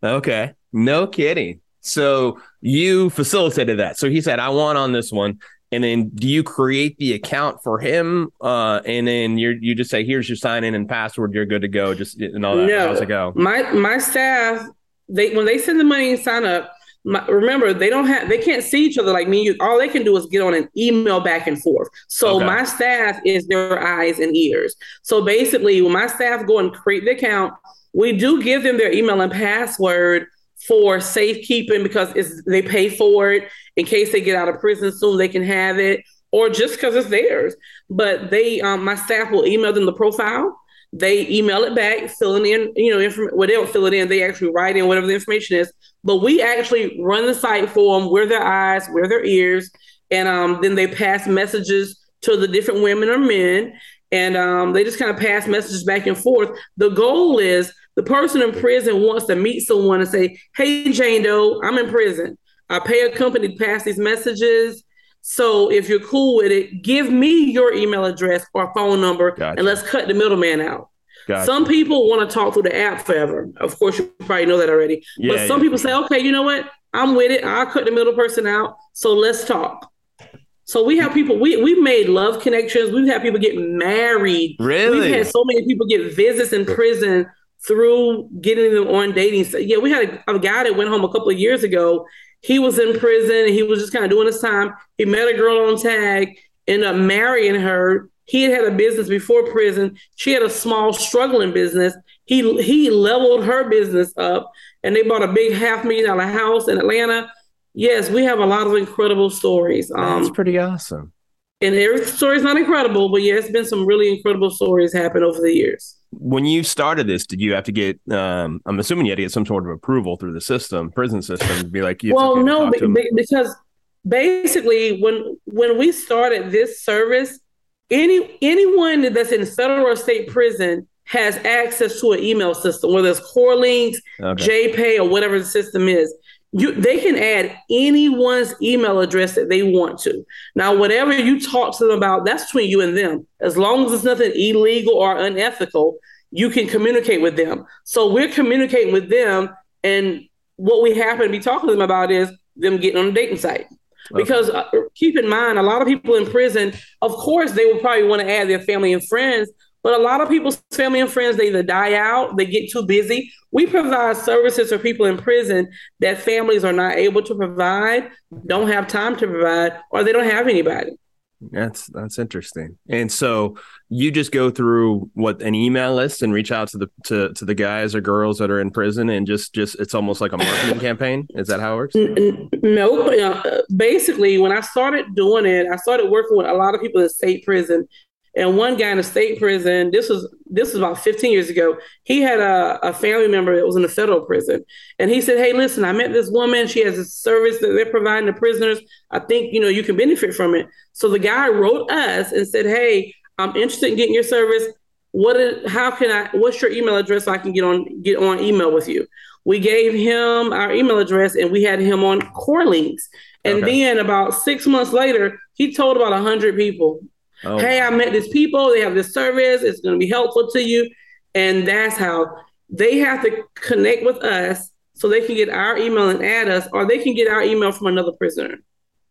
Okay, 0.03 0.53
no 0.73 1.07
kidding. 1.07 1.61
So 1.81 2.41
you 2.61 3.11
facilitated 3.11 3.79
that. 3.79 3.99
So 3.99 4.09
he 4.09 4.21
said, 4.21 4.39
"I 4.39 4.49
want 4.51 4.79
on 4.79 4.93
this 4.93 5.13
one." 5.13 5.39
And 5.71 5.85
then 5.85 6.09
do 6.09 6.27
you 6.27 6.43
create 6.43 6.97
the 6.97 7.13
account 7.13 7.63
for 7.63 7.79
him? 7.79 8.31
Uh, 8.41 8.81
and 8.87 9.07
then 9.07 9.37
you 9.37 9.59
you 9.61 9.75
just 9.75 9.91
say, 9.91 10.05
"Here's 10.05 10.29
your 10.29 10.37
sign 10.37 10.65
in 10.65 10.75
and 10.75 10.89
password. 10.89 11.35
You're 11.35 11.47
good 11.47 11.63
to 11.63 11.69
go." 11.69 11.95
Just 11.95 12.21
and 12.21 12.45
all 12.45 12.57
that. 12.57 12.67
No, 12.67 12.89
How's 12.89 13.01
it 13.01 13.07
go? 13.07 13.33
My 13.35 13.63
my 13.73 13.99
staff, 13.99 14.67
they 15.09 15.35
when 15.35 15.45
they 15.45 15.59
send 15.59 15.79
the 15.79 15.85
money 15.85 16.11
and 16.11 16.19
sign 16.19 16.45
up, 16.45 16.73
my, 17.09 17.25
remember 17.27 17.73
they 17.73 17.89
don't 17.89 18.07
have 18.07 18.29
they 18.29 18.39
can't 18.39 18.63
see 18.63 18.85
each 18.85 18.99
other 18.99 19.13
like 19.13 19.29
me 19.29 19.43
you. 19.43 19.57
All 19.61 19.79
they 19.79 19.89
can 19.89 20.05
do 20.05 20.17
is 20.17 20.27
get 20.27 20.43
on 20.43 20.55
an 20.55 20.69
email 20.77 21.21
back 21.21 21.47
and 21.47 21.61
forth. 21.61 21.89
So 22.07 22.37
okay. 22.37 22.47
my 22.47 22.65
staff 22.65 23.19
is 23.25 23.47
their 23.47 23.83
eyes 23.83 24.19
and 24.19 24.37
ears. 24.37 24.77
So 25.03 25.25
basically 25.25 25.81
when 25.81 25.93
my 25.93 26.07
staff 26.07 26.47
go 26.47 26.59
and 26.59 26.73
create 26.73 27.05
the 27.05 27.13
account 27.13 27.55
we 27.95 28.13
do 28.13 28.43
give 28.43 28.63
them 28.63 28.77
their 28.77 28.93
email 28.93 29.21
and 29.21 29.33
password 29.33 30.27
for 30.67 31.01
safekeeping 31.01 31.83
because 31.83 32.13
it's 32.15 32.43
they 32.45 32.63
pay 32.63 32.89
for 32.89 33.33
it 33.33 33.49
in 33.77 33.87
case 33.87 34.13
they 34.13 34.21
get 34.21 34.37
out 34.37 34.49
of 34.49 34.61
prison 34.61 34.93
soon 34.93 35.17
they 35.17 35.29
can 35.29 35.43
have 35.43 35.79
it 35.79 36.03
or 36.31 36.51
just 36.51 36.75
because 36.75 36.95
it's 36.95 37.09
theirs. 37.09 37.57
But 37.89 38.31
they 38.31 38.61
um, 38.61 38.85
my 38.85 38.97
staff 38.97 39.31
will 39.31 39.47
email 39.47 39.73
them 39.73 39.87
the 39.87 39.93
profile 39.93 40.59
they 40.93 41.29
email 41.29 41.65
it 41.65 41.75
back, 41.75 42.09
filling 42.09 42.47
in, 42.47 42.73
you 42.75 42.91
know, 42.93 42.99
inform- 42.99 43.31
well, 43.35 43.47
they 43.47 43.55
don't 43.55 43.69
fill 43.69 43.87
it 43.87 43.95
in. 43.95 44.09
They 44.09 44.23
actually 44.23 44.53
write 44.53 44.77
in 44.77 44.87
whatever 44.87 45.07
the 45.07 45.15
information 45.15 45.59
is. 45.59 45.73
But 46.03 46.17
we 46.17 46.41
actually 46.41 46.99
run 47.03 47.27
the 47.27 47.35
site 47.35 47.69
for 47.71 48.01
them. 48.01 48.11
We're 48.11 48.27
their 48.27 48.43
eyes, 48.43 48.89
we're 48.91 49.09
their 49.09 49.25
ears, 49.25 49.71
and 50.11 50.29
um, 50.29 50.61
then 50.63 50.75
they 50.75 50.87
pass 50.87 51.27
messages 51.27 52.01
to 52.23 52.37
the 52.37 52.49
different 52.49 52.83
women 52.83 53.09
or 53.09 53.19
men, 53.19 53.75
and 54.11 54.37
um, 54.37 54.73
they 54.73 54.85
just 54.85 54.99
kind 54.99 55.11
of 55.11 55.19
pass 55.19 55.47
messages 55.47 55.85
back 55.85 56.07
and 56.07 56.17
forth. 56.17 56.51
The 56.77 56.89
goal 56.89 57.39
is 57.39 57.73
the 57.97 58.03
person 58.03 58.43
in 58.43 58.53
prison 58.53 59.03
wants 59.03 59.27
to 59.27 59.37
meet 59.37 59.67
someone 59.67 60.01
and 60.01 60.09
say, 60.09 60.39
"Hey, 60.57 60.91
Jane 60.91 61.23
Doe, 61.23 61.61
I'm 61.63 61.79
in 61.79 61.91
prison. 61.91 62.39
I 62.71 62.79
pay 62.81 63.03
a 63.03 63.15
company 63.15 63.49
to 63.49 63.65
pass 63.65 63.85
these 63.85 63.99
messages." 63.99 64.83
So 65.31 65.71
if 65.71 65.91
you're 65.91 66.01
cool 66.01 66.37
with 66.37 66.51
it, 66.51 66.83
give 66.83 67.13
me 67.13 67.53
your 67.53 67.75
email 67.75 68.07
address 68.07 68.47
or 68.55 68.73
phone 68.73 68.99
number 69.03 69.33
gotcha. 69.33 69.59
and 69.59 69.67
let's 69.67 69.83
cut 69.83 70.09
the 70.09 70.15
middleman 70.15 70.63
out. 70.63 70.89
Gotcha. 71.27 71.45
Some 71.45 71.67
people 71.67 72.09
want 72.09 72.29
to 72.29 72.35
talk 72.35 72.55
through 72.55 72.63
the 72.63 72.75
app 72.75 73.05
forever. 73.05 73.47
Of 73.59 73.79
course, 73.79 73.99
you 73.99 74.07
probably 74.21 74.47
know 74.47 74.57
that 74.57 74.71
already. 74.71 75.05
Yeah, 75.19 75.35
but 75.35 75.47
some 75.47 75.59
yeah, 75.59 75.65
people 75.65 75.77
say, 75.77 75.93
okay, 75.93 76.19
you 76.19 76.33
know 76.33 76.45
what? 76.45 76.71
I'm 76.95 77.15
with 77.15 77.31
it. 77.31 77.45
I'll 77.45 77.67
cut 77.67 77.85
the 77.85 77.91
middle 77.91 78.15
person 78.15 78.47
out. 78.47 78.79
So 78.95 79.13
let's 79.13 79.45
talk. 79.45 79.93
So 80.65 80.83
we 80.83 80.97
have 80.97 81.13
people, 81.13 81.39
we, 81.39 81.63
we've 81.63 81.83
made 81.83 82.09
love 82.09 82.41
connections. 82.41 82.91
We've 82.91 83.07
had 83.07 83.21
people 83.21 83.39
get 83.39 83.59
married. 83.59 84.57
Really? 84.59 85.01
We've 85.01 85.15
had 85.15 85.27
so 85.27 85.45
many 85.45 85.67
people 85.67 85.87
get 85.87 86.17
visits 86.17 86.55
in 86.55 86.65
prison 86.65 87.27
through 87.67 88.31
getting 88.41 88.73
them 88.73 88.89
on 88.89 89.13
dating. 89.13 89.45
So, 89.45 89.59
yeah, 89.59 89.77
we 89.77 89.91
had 89.91 90.23
a, 90.27 90.37
a 90.37 90.39
guy 90.39 90.65
that 90.65 90.75
went 90.75 90.89
home 90.89 91.05
a 91.05 91.09
couple 91.09 91.29
of 91.29 91.39
years 91.39 91.65
ago 91.65 92.07
he 92.41 92.59
was 92.59 92.79
in 92.79 92.99
prison 92.99 93.47
and 93.47 93.55
he 93.55 93.63
was 93.63 93.81
just 93.81 93.93
kind 93.93 94.05
of 94.05 94.11
doing 94.11 94.27
his 94.27 94.41
time. 94.41 94.73
He 94.97 95.05
met 95.05 95.29
a 95.29 95.37
girl 95.37 95.69
on 95.69 95.79
tag, 95.79 96.39
ended 96.67 96.89
up 96.89 96.97
marrying 96.97 97.55
her. 97.61 98.09
He 98.25 98.43
had 98.43 98.53
had 98.53 98.73
a 98.73 98.77
business 98.77 99.09
before 99.09 99.51
prison. 99.51 99.97
She 100.17 100.33
had 100.33 100.43
a 100.43 100.51
small 100.51 100.93
struggling 100.93 101.53
business. 101.53 101.95
He 102.27 102.63
he 102.63 102.91
leveled 102.91 103.45
her 103.45 103.69
business 103.69 104.13
up 104.17 104.51
and 104.83 104.95
they 104.95 105.03
bought 105.03 105.23
a 105.23 105.33
big 105.33 105.55
half 105.55 105.85
million 105.85 106.07
dollar 106.07 106.27
house 106.27 106.69
in 106.69 106.79
Atlanta. 106.79 107.33
Yes, 107.75 108.11
we 108.11 108.25
have 108.25 108.39
a 108.39 108.47
lot 108.47 108.67
of 108.67 108.75
incredible 108.75 109.31
stories. 109.31 109.91
Um, 109.91 110.23
That's 110.23 110.35
pretty 110.35 110.59
awesome. 110.59 111.13
And 111.61 111.75
every 111.75 112.05
story 112.05 112.37
is 112.37 112.43
not 112.43 112.57
incredible, 112.57 113.09
but 113.09 113.23
yeah, 113.23 113.35
it's 113.35 113.51
been 113.51 113.65
some 113.65 113.85
really 113.85 114.13
incredible 114.13 114.51
stories 114.51 114.93
happen 114.93 115.23
over 115.23 115.41
the 115.41 115.53
years. 115.53 115.98
When 116.11 116.47
you 116.47 116.63
started 116.63 117.07
this, 117.07 117.27
did 117.27 117.41
you 117.41 117.53
have 117.53 117.65
to 117.65 117.73
get? 117.73 118.01
Um, 118.11 118.61
I'm 118.65 118.79
assuming 118.79 119.07
you 119.07 119.13
had 119.13 119.17
to 119.17 119.23
get 119.23 119.33
some 119.33 119.45
sort 119.45 119.65
of 119.65 119.71
approval 119.71 120.17
through 120.17 120.33
the 120.33 120.41
system, 120.41 120.91
prison 120.91 121.21
system, 121.21 121.59
to 121.59 121.65
be 121.67 121.83
like, 121.83 122.01
well, 122.05 122.37
no, 122.37 122.71
because 122.71 123.55
basically, 124.07 125.03
when 125.03 125.39
when 125.45 125.77
we 125.77 125.93
started 125.93 126.51
this 126.51 126.83
service, 126.83 127.39
any 127.91 128.39
anyone 128.41 129.13
that's 129.13 129.33
in 129.33 129.45
federal 129.45 129.87
or 129.87 129.97
state 129.97 130.29
prison 130.29 130.89
has 131.05 131.37
access 131.39 132.01
to 132.01 132.13
an 132.13 132.21
email 132.21 132.55
system, 132.55 132.93
whether 132.93 133.09
it's 133.09 133.21
CorrLinks, 133.35 133.97
okay. 134.21 134.73
JPay, 134.73 134.99
or 134.99 135.09
whatever 135.09 135.39
the 135.39 135.45
system 135.45 135.89
is. 135.89 136.15
You, 136.53 136.73
they 136.73 136.99
can 136.99 137.17
add 137.17 137.59
anyone's 137.71 138.55
email 138.63 139.01
address 139.01 139.35
that 139.35 139.51
they 139.51 139.63
want 139.63 139.99
to. 140.01 140.25
Now, 140.55 140.75
whatever 140.75 141.13
you 141.13 141.41
talk 141.41 141.77
to 141.79 141.87
them 141.87 141.99
about, 141.99 142.25
that's 142.25 142.47
between 142.47 142.71
you 142.71 142.81
and 142.81 142.97
them. 142.97 143.27
As 143.41 143.57
long 143.59 143.85
as 143.85 143.93
it's 143.93 144.05
nothing 144.05 144.33
illegal 144.35 144.95
or 144.95 145.17
unethical, 145.19 145.99
you 146.31 146.49
can 146.49 146.67
communicate 146.67 147.21
with 147.21 147.37
them. 147.37 147.67
So 147.85 148.11
we're 148.11 148.33
communicating 148.33 148.93
with 148.93 149.11
them, 149.11 149.51
and 149.85 150.23
what 150.57 150.83
we 150.83 150.95
happen 150.95 151.27
to 151.27 151.31
be 151.31 151.39
talking 151.39 151.69
to 151.69 151.75
them 151.75 151.83
about 151.83 152.11
is 152.11 152.31
them 152.57 152.79
getting 152.79 152.99
on 152.99 153.09
a 153.09 153.13
dating 153.13 153.39
site. 153.39 153.67
Okay. 154.11 154.23
Because 154.23 154.49
uh, 154.49 154.65
keep 154.95 155.19
in 155.19 155.29
mind, 155.29 155.59
a 155.59 155.63
lot 155.63 155.83
of 155.83 155.89
people 155.89 156.15
in 156.15 156.31
prison, 156.31 156.73
of 157.03 157.13
course, 157.13 157.53
they 157.53 157.67
will 157.67 157.81
probably 157.81 158.09
want 158.09 158.23
to 158.23 158.31
add 158.31 158.49
their 158.49 158.61
family 158.61 158.93
and 158.95 159.07
friends, 159.07 159.51
but 159.83 159.95
a 159.95 160.03
lot 160.03 160.21
of 160.21 160.29
people's 160.29 160.63
family 160.73 161.01
and 161.01 161.11
friends, 161.11 161.37
they 161.37 161.49
either 161.49 161.63
die 161.63 161.95
out, 161.95 162.37
they 162.37 162.47
get 162.47 162.71
too 162.71 162.85
busy. 162.85 163.33
We 163.51 163.67
provide 163.67 164.17
services 164.17 164.71
for 164.71 164.79
people 164.79 165.07
in 165.07 165.17
prison 165.17 165.69
that 166.01 166.19
families 166.19 166.65
are 166.65 166.73
not 166.73 166.97
able 166.97 167.23
to 167.23 167.35
provide, 167.35 168.11
don't 168.47 168.69
have 168.69 168.89
time 168.89 169.17
to 169.17 169.27
provide, 169.27 169.79
or 169.91 170.05
they 170.05 170.13
don't 170.13 170.29
have 170.29 170.49
anybody. 170.49 170.93
That's 171.41 171.87
that's 171.87 172.19
interesting. 172.19 172.79
And 172.89 173.11
so 173.11 173.57
you 173.89 174.11
just 174.11 174.33
go 174.33 174.51
through 174.51 175.09
what 175.15 175.41
an 175.41 175.55
email 175.55 175.95
list 175.95 176.23
and 176.23 176.33
reach 176.33 176.51
out 176.51 176.69
to 176.69 176.79
the 176.79 176.91
to, 177.05 177.33
to 177.35 177.45
the 177.45 177.55
guys 177.55 177.95
or 177.95 178.01
girls 178.01 178.39
that 178.39 178.51
are 178.51 178.61
in 178.61 178.71
prison 178.71 179.09
and 179.09 179.27
just 179.27 179.55
just 179.55 179.77
it's 179.77 179.95
almost 179.95 180.21
like 180.21 180.33
a 180.33 180.37
marketing 180.37 180.81
campaign. 180.81 181.29
Is 181.31 181.47
that 181.47 181.61
how 181.61 181.75
it 181.75 181.77
works? 181.77 181.95
No, 182.63 183.09
uh, 183.09 183.63
basically 183.75 184.39
when 184.39 184.51
I 184.51 184.61
started 184.63 185.15
doing 185.15 185.47
it, 185.47 185.69
I 185.73 185.77
started 185.77 186.11
working 186.11 186.37
with 186.37 186.47
a 186.47 186.55
lot 186.55 186.75
of 186.75 186.81
people 186.81 187.03
in 187.03 187.09
state 187.09 187.45
prison 187.45 187.87
and 188.39 188.57
one 188.57 188.77
guy 188.77 188.91
in 188.91 189.01
a 189.01 189.03
state 189.03 189.41
prison, 189.41 189.91
this 189.91 190.09
was 190.09 190.33
this 190.47 190.73
was 190.73 190.77
about 190.77 191.01
15 191.01 191.33
years 191.33 191.51
ago. 191.51 191.77
He 192.05 192.21
had 192.21 192.39
a, 192.39 192.79
a 192.85 192.93
family 192.93 193.27
member 193.27 193.57
that 193.57 193.67
was 193.67 193.75
in 193.75 193.85
a 193.85 193.89
federal 193.89 194.21
prison. 194.21 194.65
And 195.01 195.11
he 195.11 195.21
said, 195.21 195.39
Hey, 195.39 195.53
listen, 195.53 195.85
I 195.85 195.93
met 195.93 196.13
this 196.13 196.31
woman. 196.31 196.69
She 196.69 196.85
has 196.85 196.97
a 196.97 197.05
service 197.05 197.59
that 197.59 197.73
they're 197.73 197.91
providing 197.91 198.33
to 198.33 198.33
prisoners. 198.33 198.79
I 199.11 199.19
think, 199.19 199.53
you 199.53 199.61
know, 199.61 199.67
you 199.67 199.83
can 199.83 199.97
benefit 199.97 200.35
from 200.35 200.55
it. 200.55 200.69
So 200.93 201.09
the 201.09 201.19
guy 201.19 201.49
wrote 201.49 201.91
us 201.91 202.31
and 202.31 202.47
said, 202.47 202.65
Hey, 202.65 203.13
I'm 203.39 203.57
interested 203.57 203.91
in 203.91 203.97
getting 203.97 204.15
your 204.15 204.23
service. 204.23 204.65
What 205.11 205.37
is, 205.37 205.71
how 205.73 205.91
can 205.91 206.13
I 206.13 206.29
what's 206.37 206.63
your 206.63 206.71
email 206.71 206.97
address 206.97 207.25
so 207.25 207.33
I 207.33 207.39
can 207.39 207.53
get 207.53 207.65
on 207.65 208.03
get 208.03 208.19
on 208.19 208.39
email 208.39 208.73
with 208.73 208.87
you? 208.89 209.09
We 209.45 209.59
gave 209.59 209.95
him 209.95 210.53
our 210.53 210.73
email 210.73 211.01
address 211.01 211.35
and 211.35 211.51
we 211.51 211.65
had 211.65 211.81
him 211.81 212.05
on 212.05 212.21
CorrLinks. 212.21 213.03
And 213.45 213.65
okay. 213.65 213.83
then 213.83 213.99
about 213.99 214.35
six 214.35 214.65
months 214.67 214.93
later, 214.93 215.41
he 215.55 215.75
told 215.75 215.97
about 215.97 216.13
hundred 216.23 216.55
people 216.55 217.01
Oh. 217.45 217.59
Hey, 217.59 217.81
I 217.81 217.91
met 217.91 218.13
these 218.13 218.29
people. 218.29 218.71
They 218.71 218.81
have 218.81 218.95
this 218.95 219.13
service. 219.13 219.63
It's 219.63 219.81
going 219.81 219.95
to 219.95 219.99
be 219.99 220.11
helpful 220.11 220.51
to 220.51 220.63
you. 220.63 220.91
And 221.35 221.67
that's 221.67 221.97
how 221.97 222.27
they 222.69 222.99
have 222.99 223.23
to 223.23 223.45
connect 223.55 224.05
with 224.05 224.19
us 224.19 224.71
so 224.95 225.09
they 225.09 225.25
can 225.25 225.37
get 225.37 225.49
our 225.49 225.79
email 225.79 226.09
and 226.11 226.25
add 226.25 226.49
us, 226.49 226.67
or 226.73 226.85
they 226.85 226.99
can 226.99 227.15
get 227.15 227.29
our 227.29 227.43
email 227.43 227.71
from 227.71 227.87
another 227.87 228.13
prisoner. 228.13 228.59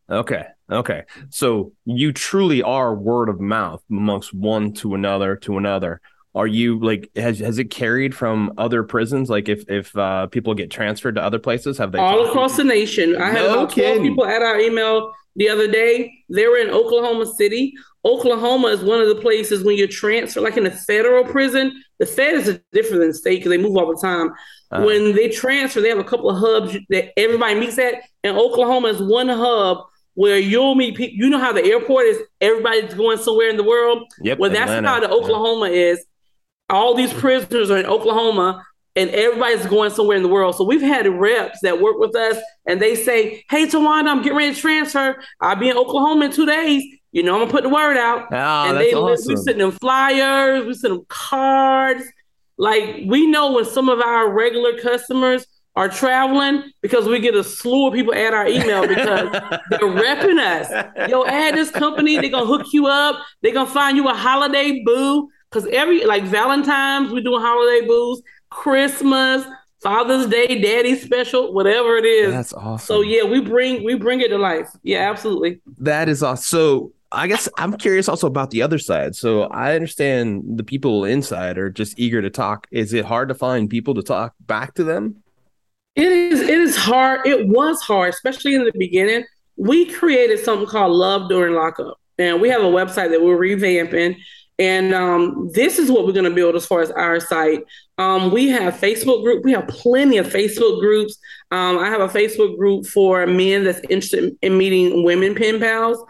Okay. 0.09 0.45
Okay. 0.69 1.03
So 1.29 1.71
you 1.85 2.11
truly 2.11 2.61
are 2.61 2.93
word 2.93 3.29
of 3.29 3.39
mouth 3.39 3.81
amongst 3.89 4.33
one 4.33 4.73
to 4.73 4.95
another 4.95 5.37
to 5.37 5.57
another. 5.57 6.01
Are 6.37 6.47
you 6.47 6.79
like 6.79 7.09
has 7.15 7.39
has 7.39 7.57
it 7.57 7.71
carried 7.71 8.13
from 8.13 8.53
other 8.57 8.83
prisons? 8.83 9.27
Like 9.27 9.49
if 9.49 9.63
if 9.67 9.95
uh, 9.97 10.27
people 10.27 10.53
get 10.53 10.69
transferred 10.69 11.15
to 11.15 11.23
other 11.23 11.39
places, 11.39 11.79
have 11.79 11.91
they 11.91 11.97
all 11.97 12.27
across 12.27 12.57
the 12.57 12.63
nation? 12.63 13.19
I 13.19 13.31
had 13.31 13.45
about 13.45 13.71
twelve 13.71 14.01
people 14.03 14.25
at 14.25 14.43
our 14.43 14.59
email 14.59 15.11
the 15.35 15.49
other 15.49 15.67
day. 15.67 16.13
They 16.29 16.45
were 16.47 16.57
in 16.57 16.69
Oklahoma 16.69 17.25
City. 17.25 17.73
Oklahoma 18.05 18.67
is 18.67 18.83
one 18.83 19.01
of 19.01 19.07
the 19.07 19.15
places 19.15 19.63
when 19.63 19.77
you're 19.77 19.87
transferred, 19.87 20.41
like 20.41 20.57
in 20.57 20.65
a 20.67 20.71
federal 20.71 21.23
prison, 21.25 21.83
the 21.97 22.05
Fed 22.05 22.35
is 22.35 22.59
different 22.71 23.01
than 23.01 23.13
state 23.13 23.39
because 23.39 23.49
they 23.49 23.57
move 23.57 23.75
all 23.75 23.93
the 23.93 23.99
time. 23.99 24.29
Uh, 24.71 24.83
when 24.83 25.15
they 25.15 25.29
transfer, 25.29 25.81
they 25.81 25.89
have 25.89 25.97
a 25.97 26.03
couple 26.03 26.29
of 26.29 26.37
hubs 26.37 26.77
that 26.89 27.17
everybody 27.19 27.59
meets 27.59 27.79
at, 27.79 27.95
and 28.23 28.37
Oklahoma 28.37 28.89
is 28.89 29.01
one 29.01 29.27
hub 29.27 29.79
where 30.13 30.37
you'll 30.37 30.75
meet 30.75 30.95
people. 30.95 31.15
You 31.15 31.29
know 31.29 31.39
how 31.39 31.51
the 31.51 31.63
airport 31.63 32.05
is, 32.05 32.17
everybody's 32.41 32.93
going 32.93 33.17
somewhere 33.17 33.49
in 33.49 33.57
the 33.57 33.63
world. 33.63 34.03
Yep, 34.21 34.39
well, 34.39 34.51
that's 34.51 34.71
Atlanta. 34.71 34.87
how 34.87 34.99
the 34.99 35.09
Oklahoma 35.09 35.69
yeah. 35.69 35.91
is. 35.91 36.05
All 36.69 36.95
these 36.95 37.13
prisoners 37.13 37.71
are 37.71 37.77
in 37.77 37.85
Oklahoma, 37.85 38.63
and 38.95 39.09
everybody's 39.11 39.65
going 39.67 39.91
somewhere 39.91 40.17
in 40.17 40.23
the 40.23 40.29
world. 40.29 40.55
So 40.55 40.63
we've 40.63 40.81
had 40.81 41.07
reps 41.07 41.59
that 41.61 41.81
work 41.81 41.97
with 41.97 42.15
us, 42.15 42.37
and 42.65 42.81
they 42.81 42.95
say, 42.95 43.43
"Hey, 43.49 43.65
Tawanda, 43.67 44.09
I'm 44.09 44.21
getting 44.21 44.37
ready 44.37 44.53
to 44.53 44.59
transfer. 44.59 45.21
I'll 45.39 45.55
be 45.55 45.69
in 45.69 45.77
Oklahoma 45.77 46.25
in 46.25 46.31
two 46.31 46.45
days." 46.45 46.83
You 47.11 47.23
know, 47.23 47.33
I'm 47.33 47.41
gonna 47.41 47.51
put 47.51 47.63
the 47.63 47.69
word 47.69 47.97
out. 47.97 48.27
Oh, 48.31 48.69
and 48.69 48.77
they 48.77 48.93
awesome. 48.93 49.33
we 49.33 49.41
send 49.41 49.61
them 49.61 49.71
flyers, 49.71 50.65
we 50.65 50.73
send 50.73 50.93
them 50.93 51.05
cards. 51.07 52.03
Like 52.57 53.03
we 53.05 53.27
know 53.27 53.53
when 53.53 53.65
some 53.65 53.87
of 53.87 54.01
our 54.01 54.29
regular 54.31 54.77
customers 54.79 55.45
are 55.75 55.87
traveling 55.87 56.63
because 56.81 57.07
we 57.07 57.19
get 57.19 57.35
a 57.35 57.43
slew 57.43 57.87
of 57.87 57.93
people 57.93 58.13
at 58.13 58.33
our 58.33 58.47
email 58.47 58.87
because 58.87 59.29
they're 59.69 59.79
repping 59.79 60.39
us. 60.39 61.09
Yo, 61.09 61.23
add 61.25 61.53
this 61.53 61.69
company, 61.69 62.17
they're 62.17 62.31
gonna 62.31 62.47
hook 62.47 62.73
you 62.73 62.87
up, 62.87 63.23
they're 63.41 63.53
gonna 63.53 63.69
find 63.69 63.95
you 63.95 64.07
a 64.09 64.13
holiday 64.13 64.81
boo. 64.83 65.29
Cause 65.51 65.65
every 65.71 66.05
like 66.05 66.23
Valentine's, 66.23 67.11
we 67.11 67.21
doing 67.21 67.41
holiday 67.41 67.87
boos, 67.87 68.21
Christmas, 68.49 69.45
Father's 69.81 70.25
Day, 70.27 70.59
Daddy 70.61 70.97
special, 70.97 71.53
whatever 71.53 71.95
it 71.97 72.05
is. 72.05 72.33
That's 72.33 72.53
awesome. 72.53 72.85
So 72.85 73.01
yeah, 73.01 73.23
we 73.23 73.39
bring 73.39 73.83
we 73.83 73.95
bring 73.95 74.21
it 74.21 74.29
to 74.29 74.37
life. 74.37 74.69
Yeah, 74.83 75.09
absolutely. 75.09 75.61
That 75.77 76.09
is 76.09 76.23
awesome. 76.23 76.43
So 76.43 76.93
I 77.11 77.27
guess 77.27 77.47
I'm 77.57 77.77
curious 77.77 78.09
also 78.09 78.27
about 78.27 78.51
the 78.51 78.61
other 78.61 78.79
side. 78.79 79.15
So 79.15 79.43
I 79.43 79.75
understand 79.75 80.57
the 80.57 80.63
people 80.63 81.05
inside 81.05 81.57
are 81.57 81.69
just 81.69 81.97
eager 81.97 82.21
to 82.21 82.29
talk. 82.29 82.67
Is 82.71 82.91
it 82.93 83.05
hard 83.05 83.29
to 83.29 83.35
find 83.35 83.69
people 83.69 83.93
to 83.93 84.03
talk 84.03 84.33
back 84.41 84.73
to 84.75 84.83
them? 84.83 85.23
It 85.95 86.11
is. 86.11 86.41
It 86.41 86.59
is 86.59 86.75
hard. 86.75 87.25
It 87.25 87.47
was 87.47 87.81
hard, 87.81 88.13
especially 88.13 88.55
in 88.55 88.65
the 88.65 88.73
beginning. 88.77 89.25
We 89.55 89.85
created 89.85 90.39
something 90.39 90.67
called 90.67 90.91
Love 90.91 91.29
During 91.29 91.55
Lockup, 91.55 91.99
and 92.19 92.41
we 92.41 92.49
have 92.49 92.61
a 92.61 92.65
website 92.65 93.09
that 93.11 93.21
we're 93.23 93.37
revamping. 93.37 94.17
And 94.59 94.93
um, 94.93 95.49
this 95.53 95.77
is 95.77 95.91
what 95.91 96.05
we're 96.05 96.13
going 96.13 96.25
to 96.25 96.33
build 96.33 96.55
as 96.55 96.65
far 96.65 96.81
as 96.81 96.89
our 96.91 97.19
site. 97.19 97.63
Um, 97.97 98.31
we 98.31 98.47
have 98.49 98.73
Facebook 98.75 99.23
group. 99.23 99.43
We 99.45 99.51
have 99.51 99.67
plenty 99.67 100.17
of 100.17 100.27
Facebook 100.27 100.79
groups. 100.79 101.17
Um, 101.51 101.77
I 101.77 101.89
have 101.89 102.01
a 102.01 102.07
Facebook 102.07 102.57
group 102.57 102.85
for 102.87 103.27
men 103.27 103.63
that's 103.63 103.81
interested 103.89 104.35
in 104.41 104.57
meeting 104.57 105.03
women 105.03 105.35
pen 105.35 105.59
pals. 105.59 106.03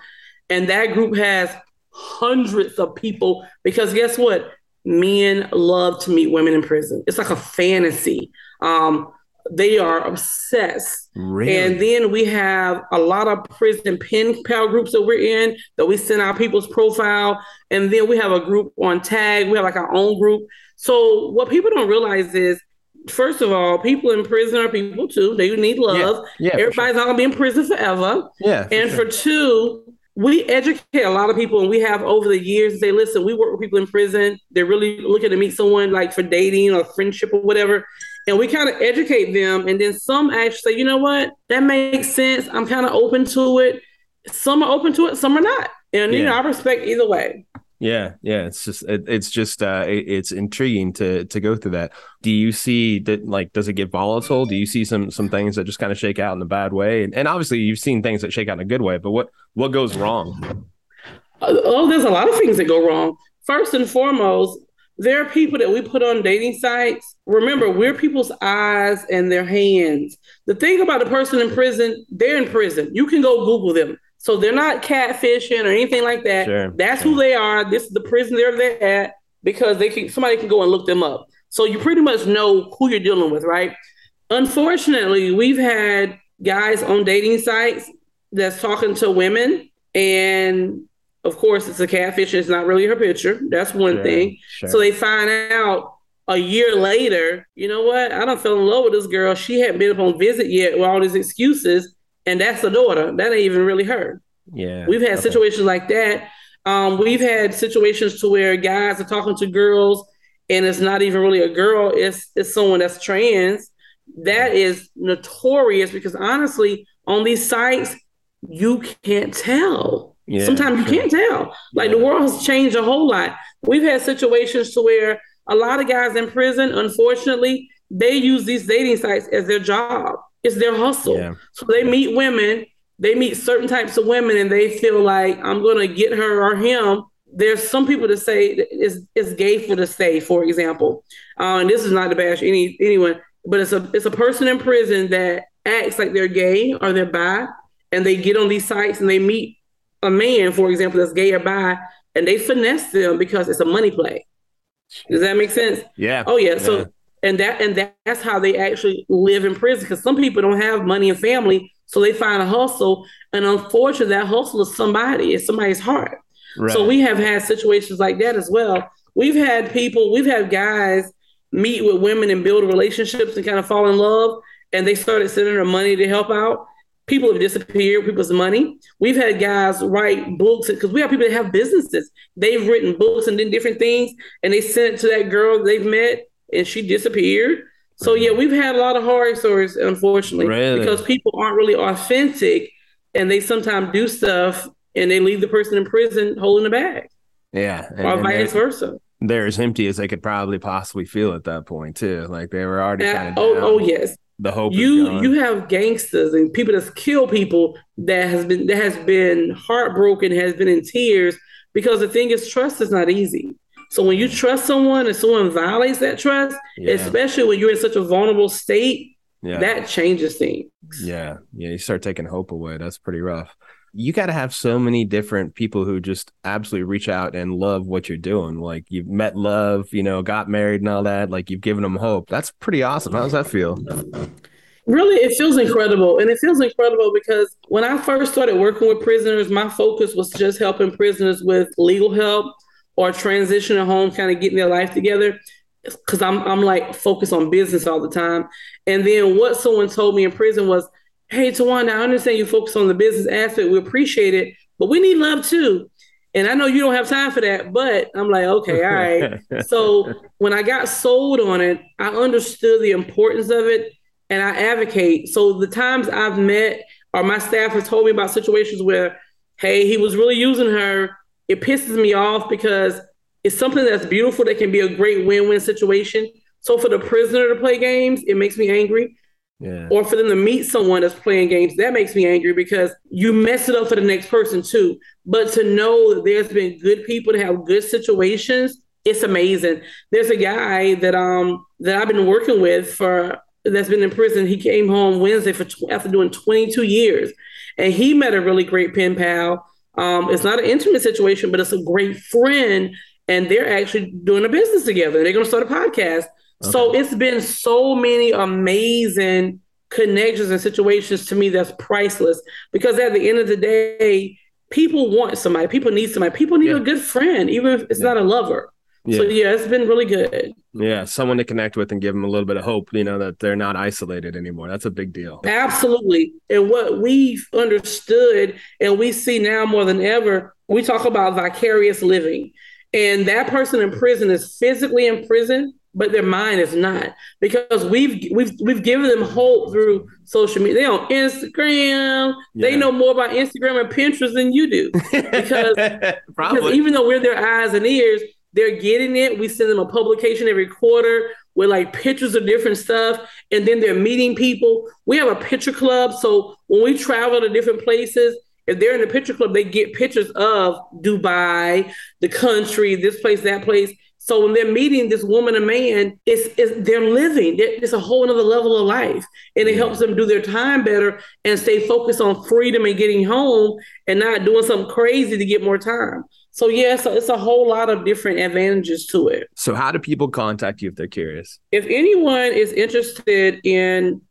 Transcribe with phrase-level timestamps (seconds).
[0.49, 1.53] And that group has
[1.91, 4.51] hundreds of people because guess what?
[4.85, 7.03] Men love to meet women in prison.
[7.07, 8.31] It's like a fantasy.
[8.61, 9.11] Um,
[9.51, 11.09] they are obsessed.
[11.15, 11.57] Really?
[11.57, 15.85] And then we have a lot of prison pen pal groups that we're in that
[15.85, 17.41] we send our people's profile.
[17.71, 19.49] And then we have a group on tag.
[19.49, 20.47] We have like our own group.
[20.75, 22.61] So what people don't realize is
[23.09, 25.35] first of all, people in prison are people too.
[25.35, 26.25] They need love.
[26.39, 26.93] Yeah, yeah Everybody's sure.
[26.93, 28.29] not gonna be in prison forever.
[28.39, 28.67] Yeah.
[28.71, 29.05] and for, sure.
[29.05, 32.91] for two, we educate a lot of people and we have over the years say
[32.91, 36.23] listen we work with people in prison they're really looking to meet someone like for
[36.23, 37.85] dating or friendship or whatever
[38.27, 41.63] and we kind of educate them and then some actually say you know what that
[41.63, 43.81] makes sense i'm kind of open to it
[44.27, 46.19] some are open to it some are not and yeah.
[46.19, 47.45] you know i respect either way
[47.79, 51.71] yeah, yeah, it's just it, it's just uh it, it's intriguing to to go through
[51.71, 51.93] that.
[52.23, 54.47] Do you see that like does it get volatile?
[54.47, 56.73] Do you see some some things that just kind of shake out in a bad
[56.73, 57.03] way?
[57.03, 59.29] And, and obviously you've seen things that shake out in a good way, but what
[59.53, 60.65] what goes wrong?
[61.39, 63.15] Oh, there's a lot of things that go wrong.
[63.45, 64.57] First and foremost,
[64.97, 67.15] there are people that we put on dating sites.
[67.25, 70.17] Remember, we're people's eyes and their hands.
[70.45, 72.89] The thing about a person in prison, they're in prison.
[72.93, 73.97] You can go Google them.
[74.17, 76.45] So they're not catfishing or anything like that.
[76.45, 77.69] Sure, That's who they are.
[77.69, 79.13] This is the prison they're there at
[79.43, 81.27] because they can somebody can go and look them up.
[81.49, 83.75] So you pretty much know who you're dealing with, right?
[84.29, 87.89] Unfortunately, we've had guys on dating sites
[88.31, 90.86] that's talking to women, and
[91.27, 92.33] of course, it's a catfish.
[92.33, 93.39] It's not really her picture.
[93.49, 94.37] That's one Sure, thing.
[94.47, 94.69] sure.
[94.69, 95.93] So they find out
[96.27, 98.11] a year later, you know what?
[98.11, 99.35] I don't fell in love with this girl.
[99.35, 103.15] She hadn't been up on visit yet with all these excuses, and that's the daughter.
[103.15, 104.21] That ain't even really her.
[104.53, 104.85] Yeah.
[104.87, 105.21] We've had Okay.
[105.21, 106.29] situations like that.
[106.65, 110.05] Um, we've had situations to where guys are talking to girls,
[110.49, 111.91] and it's not even really a girl.
[111.95, 113.71] It's it's someone that's trans.
[114.23, 117.95] That is notorious because honestly, on these sites,
[118.49, 120.16] you can't tell.
[120.27, 121.55] Yeah, Sometimes you can't tell.
[121.73, 123.35] Like the world has changed a whole lot.
[123.63, 128.67] We've had situations to where a lot of guys in prison, unfortunately, they use these
[128.67, 130.15] dating sites as their job.
[130.43, 131.17] It's their hustle.
[131.17, 131.35] Yeah.
[131.53, 132.65] So they meet women,
[132.99, 136.55] they meet certain types of women, and they feel like I'm gonna get her or
[136.55, 137.03] him.
[137.33, 141.05] There's some people that say it's it's gay for the stay, for example.
[141.39, 144.47] Uh, and this is not to bash any anyone, but it's a it's a person
[144.47, 147.45] in prison that acts like they're gay or they're bi,
[147.91, 149.56] and they get on these sites and they meet
[150.07, 151.77] a man, for example, that's gay or bi,
[152.15, 154.25] and they finesse them because it's a money play.
[155.09, 155.81] Does that make sense?
[155.97, 156.23] Yeah.
[156.25, 156.57] Oh yeah.
[156.57, 156.85] So Yeah.
[157.23, 160.85] and that and that's how they actually live in prison because some people don't have
[160.85, 165.33] money and family, so they find a hustle, and unfortunately, that hustle is somebody.
[165.33, 166.19] It's somebody's heart.
[166.69, 168.89] So we have had situations like that as well.
[169.13, 171.11] We've had people, we've had guys
[171.51, 174.41] meet with women and build relationships and kind of fall in love,
[174.73, 176.65] and they started sending them money to help out.
[177.07, 178.77] People have disappeared, people's money.
[178.99, 182.11] We've had guys write books because we have people that have businesses.
[182.35, 184.11] They've written books and then different things,
[184.43, 187.63] and they sent it to that girl they've met, and she disappeared.
[187.95, 190.79] So yeah, we've had a lot of horror stories, unfortunately, Really?
[190.79, 192.71] because people aren't really authentic,
[193.15, 197.07] and they sometimes do stuff, and they leave the person in prison holding the bag,
[197.53, 197.87] yeah.
[197.95, 198.99] And- or and vice versa.
[199.21, 202.25] they're as empty as they could probably possibly feel at that point too.
[202.27, 204.15] Like they were already Uh, kind of oh, oh yes.
[204.39, 208.77] The hope You you have gangsters and people that kill people that has been that
[208.77, 211.35] has been heartbroken, has been in tears
[211.73, 213.55] because the thing is trust is not easy.
[213.89, 216.93] So when you trust someone and someone violates that trust, Yeah.
[216.93, 219.59] especially when you're in such a vulnerable state, yeah.
[219.59, 220.69] that changes things.
[221.01, 222.77] Yeah, yeah, you start taking hope away.
[222.77, 223.55] That's pretty rough.
[223.93, 227.87] You got to have so many different people who just absolutely reach out and love
[227.87, 228.59] what you're doing.
[228.59, 231.29] Like you've met love, you know, got married and all that.
[231.29, 232.29] Like you've given them hope.
[232.29, 233.13] That's pretty awesome.
[233.13, 233.77] How does that feel?
[234.85, 236.19] Really, it feels incredible.
[236.19, 240.29] And it feels incredible because when I first started working with prisoners, my focus was
[240.31, 242.53] just helping prisoners with legal help
[242.95, 245.39] or transitioning home, kind of getting their life together.
[245.83, 248.47] Because I'm, I'm like focused on business all the time.
[248.85, 250.87] And then what someone told me in prison was,
[251.29, 253.69] Hey, Tawanda, I understand you focus on the business aspect.
[253.69, 255.89] We appreciate it, but we need love too.
[256.33, 259.65] And I know you don't have time for that, but I'm like, okay, all right.
[259.67, 263.93] so when I got sold on it, I understood the importance of it
[264.29, 265.29] and I advocate.
[265.29, 266.81] So the times I've met
[267.13, 269.19] or my staff has told me about situations where,
[269.57, 273.01] hey, he was really using her, it pisses me off because
[273.43, 276.29] it's something that's beautiful that can be a great win-win situation.
[276.59, 279.17] So for the prisoner to play games, it makes me angry.
[279.59, 279.87] Yeah.
[279.89, 283.33] Or for them to meet someone that's playing games, that makes me angry because you
[283.33, 284.99] mess it up for the next person too.
[285.25, 289.81] But to know that there's been good people to have good situations, it's amazing.
[290.11, 294.45] There's a guy that um that I've been working with for that's been in prison.
[294.47, 297.31] He came home Wednesday for after doing 22 years,
[297.77, 299.65] and he met a really great pen pal.
[299.97, 302.95] Um, it's not an intimate situation, but it's a great friend,
[303.27, 305.23] and they're actually doing a business together.
[305.23, 306.25] They're going to start a podcast.
[306.61, 312.41] So it's been so many amazing connections and situations to me that's priceless.
[312.71, 314.37] Because at the end of the day,
[314.69, 316.77] people want somebody, people need somebody, people need Yeah.
[316.77, 318.13] a good friend, even if it's Yeah.
[318.13, 318.71] not a lover.
[319.05, 319.17] Yeah.
[319.17, 320.51] So yeah, it's been really good.
[320.73, 321.05] Yeah.
[321.05, 323.39] Someone to connect with and give them a little bit of hope, you know, that
[323.39, 324.67] they're not isolated anymore.
[324.67, 325.39] That's a big deal.
[325.45, 326.33] Absolutely.
[326.49, 332.01] And what we've understood and we see now more than ever, we talk about vicarious
[332.01, 332.51] living.
[332.93, 337.13] And that person in prison is physically in prison, but their mind is not.
[337.41, 340.81] Because we've we've we've given them hope through social media.
[340.81, 342.35] They on Instagram.
[342.55, 344.91] They know more about Instagram and Pinterest than you do.
[345.11, 345.75] Because
[346.27, 348.21] because even though we're their eyes and ears,
[348.53, 349.37] they're getting it.
[349.37, 353.19] We send them a publication every quarter with like pictures of different stuff,
[353.51, 354.87] and then they're meeting people.
[355.05, 358.37] We have a picture club, so when we travel to different places,
[358.67, 363.41] if they're in the picture club, they get pictures of Dubai, the country, this place,
[363.41, 363.91] that place.
[364.19, 367.55] So when they're meeting this woman and man, it's, it's they're living.
[367.57, 369.25] It's a whole other level of life,
[369.55, 373.23] and it helps them do their time better and stay focused on freedom and getting
[373.23, 376.25] home, and not doing something crazy to get more time.
[376.51, 379.47] So yeah, so it's a whole lot of different advantages to it.
[379.55, 381.59] So how do people contact you if they're curious?
[381.71, 384.21] If anyone is interested in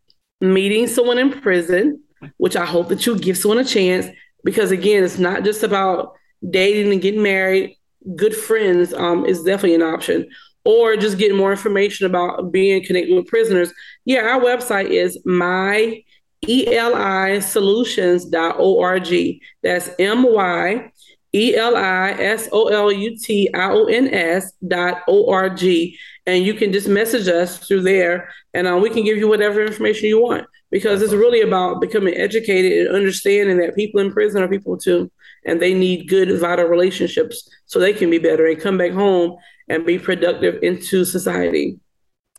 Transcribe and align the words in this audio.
meeting 0.42 0.88
someone 0.88 1.18
in 1.18 1.31
prison, 1.40 2.03
which 2.37 2.57
I 2.57 2.66
hope 2.66 2.88
that 2.88 3.07
you 3.07 3.18
give 3.18 3.38
someone 3.38 3.59
a 3.59 3.64
chance, 3.64 4.09
because 4.46 4.70
again, 4.70 5.02
it's 5.02 5.18
not 5.18 5.42
just 5.42 5.64
about 5.64 6.14
dating 6.48 6.92
and 6.92 7.02
getting 7.02 7.22
married. 7.22 7.76
Good 8.14 8.35
friends 8.35 8.94
um, 8.94 9.26
is 9.26 9.42
definitely 9.42 9.74
an 9.74 9.82
option. 9.82 10.30
Or 10.64 10.96
just 10.96 11.18
getting 11.18 11.37
more 11.37 11.50
information 11.50 12.06
about 12.06 12.52
being 12.52 12.85
connected 12.85 13.12
with 13.14 13.26
prisoners. 13.26 13.72
Yeah, 14.04 14.20
our 14.20 14.40
website 14.40 14.90
is 14.90 15.20
my 15.24 16.04
elisolutions.org. 16.44 19.40
That's 19.62 19.90
M 19.98 20.22
Y 20.22 20.92
E 21.32 21.56
L 21.56 21.74
I 21.76 22.11
S 22.11 22.48
O 22.52 22.68
L 22.68 22.92
U 22.92 23.18
T 23.18 23.50
I 23.52 23.70
O 23.70 23.87
N 23.87 24.06
S 24.12 24.52
dot 24.66 25.02
O 25.09 25.30
R 25.30 25.50
G. 25.50 25.98
And 26.24 26.44
you 26.44 26.54
can 26.54 26.72
just 26.72 26.87
message 26.88 27.26
us 27.28 27.59
through 27.59 27.82
there 27.82 28.30
and 28.54 28.68
uh, 28.68 28.76
we 28.76 28.90
can 28.90 29.04
give 29.04 29.18
you 29.18 29.28
whatever 29.28 29.64
information 29.64 30.09
you 30.09 30.22
want 30.22 30.46
because 30.70 31.02
it's 31.02 31.12
really 31.12 31.40
about 31.40 31.81
becoming 31.81 32.14
educated 32.14 32.87
and 32.87 32.96
understanding 32.96 33.59
that 33.59 33.76
people 33.76 34.00
in 34.00 34.12
prison 34.12 34.42
are 34.42 34.48
people 34.48 34.76
too. 34.76 35.11
And 35.44 35.61
they 35.61 35.74
need 35.74 36.09
good, 36.09 36.40
vital 36.40 36.66
relationships 36.66 37.48
so 37.66 37.79
they 37.79 37.92
can 37.92 38.11
be 38.11 38.18
better 38.18 38.46
and 38.46 38.61
come 38.61 38.76
back 38.76 38.92
home 38.92 39.37
and 39.68 39.87
be 39.87 39.98
productive 39.98 40.62
into 40.62 41.05
society. 41.05 41.79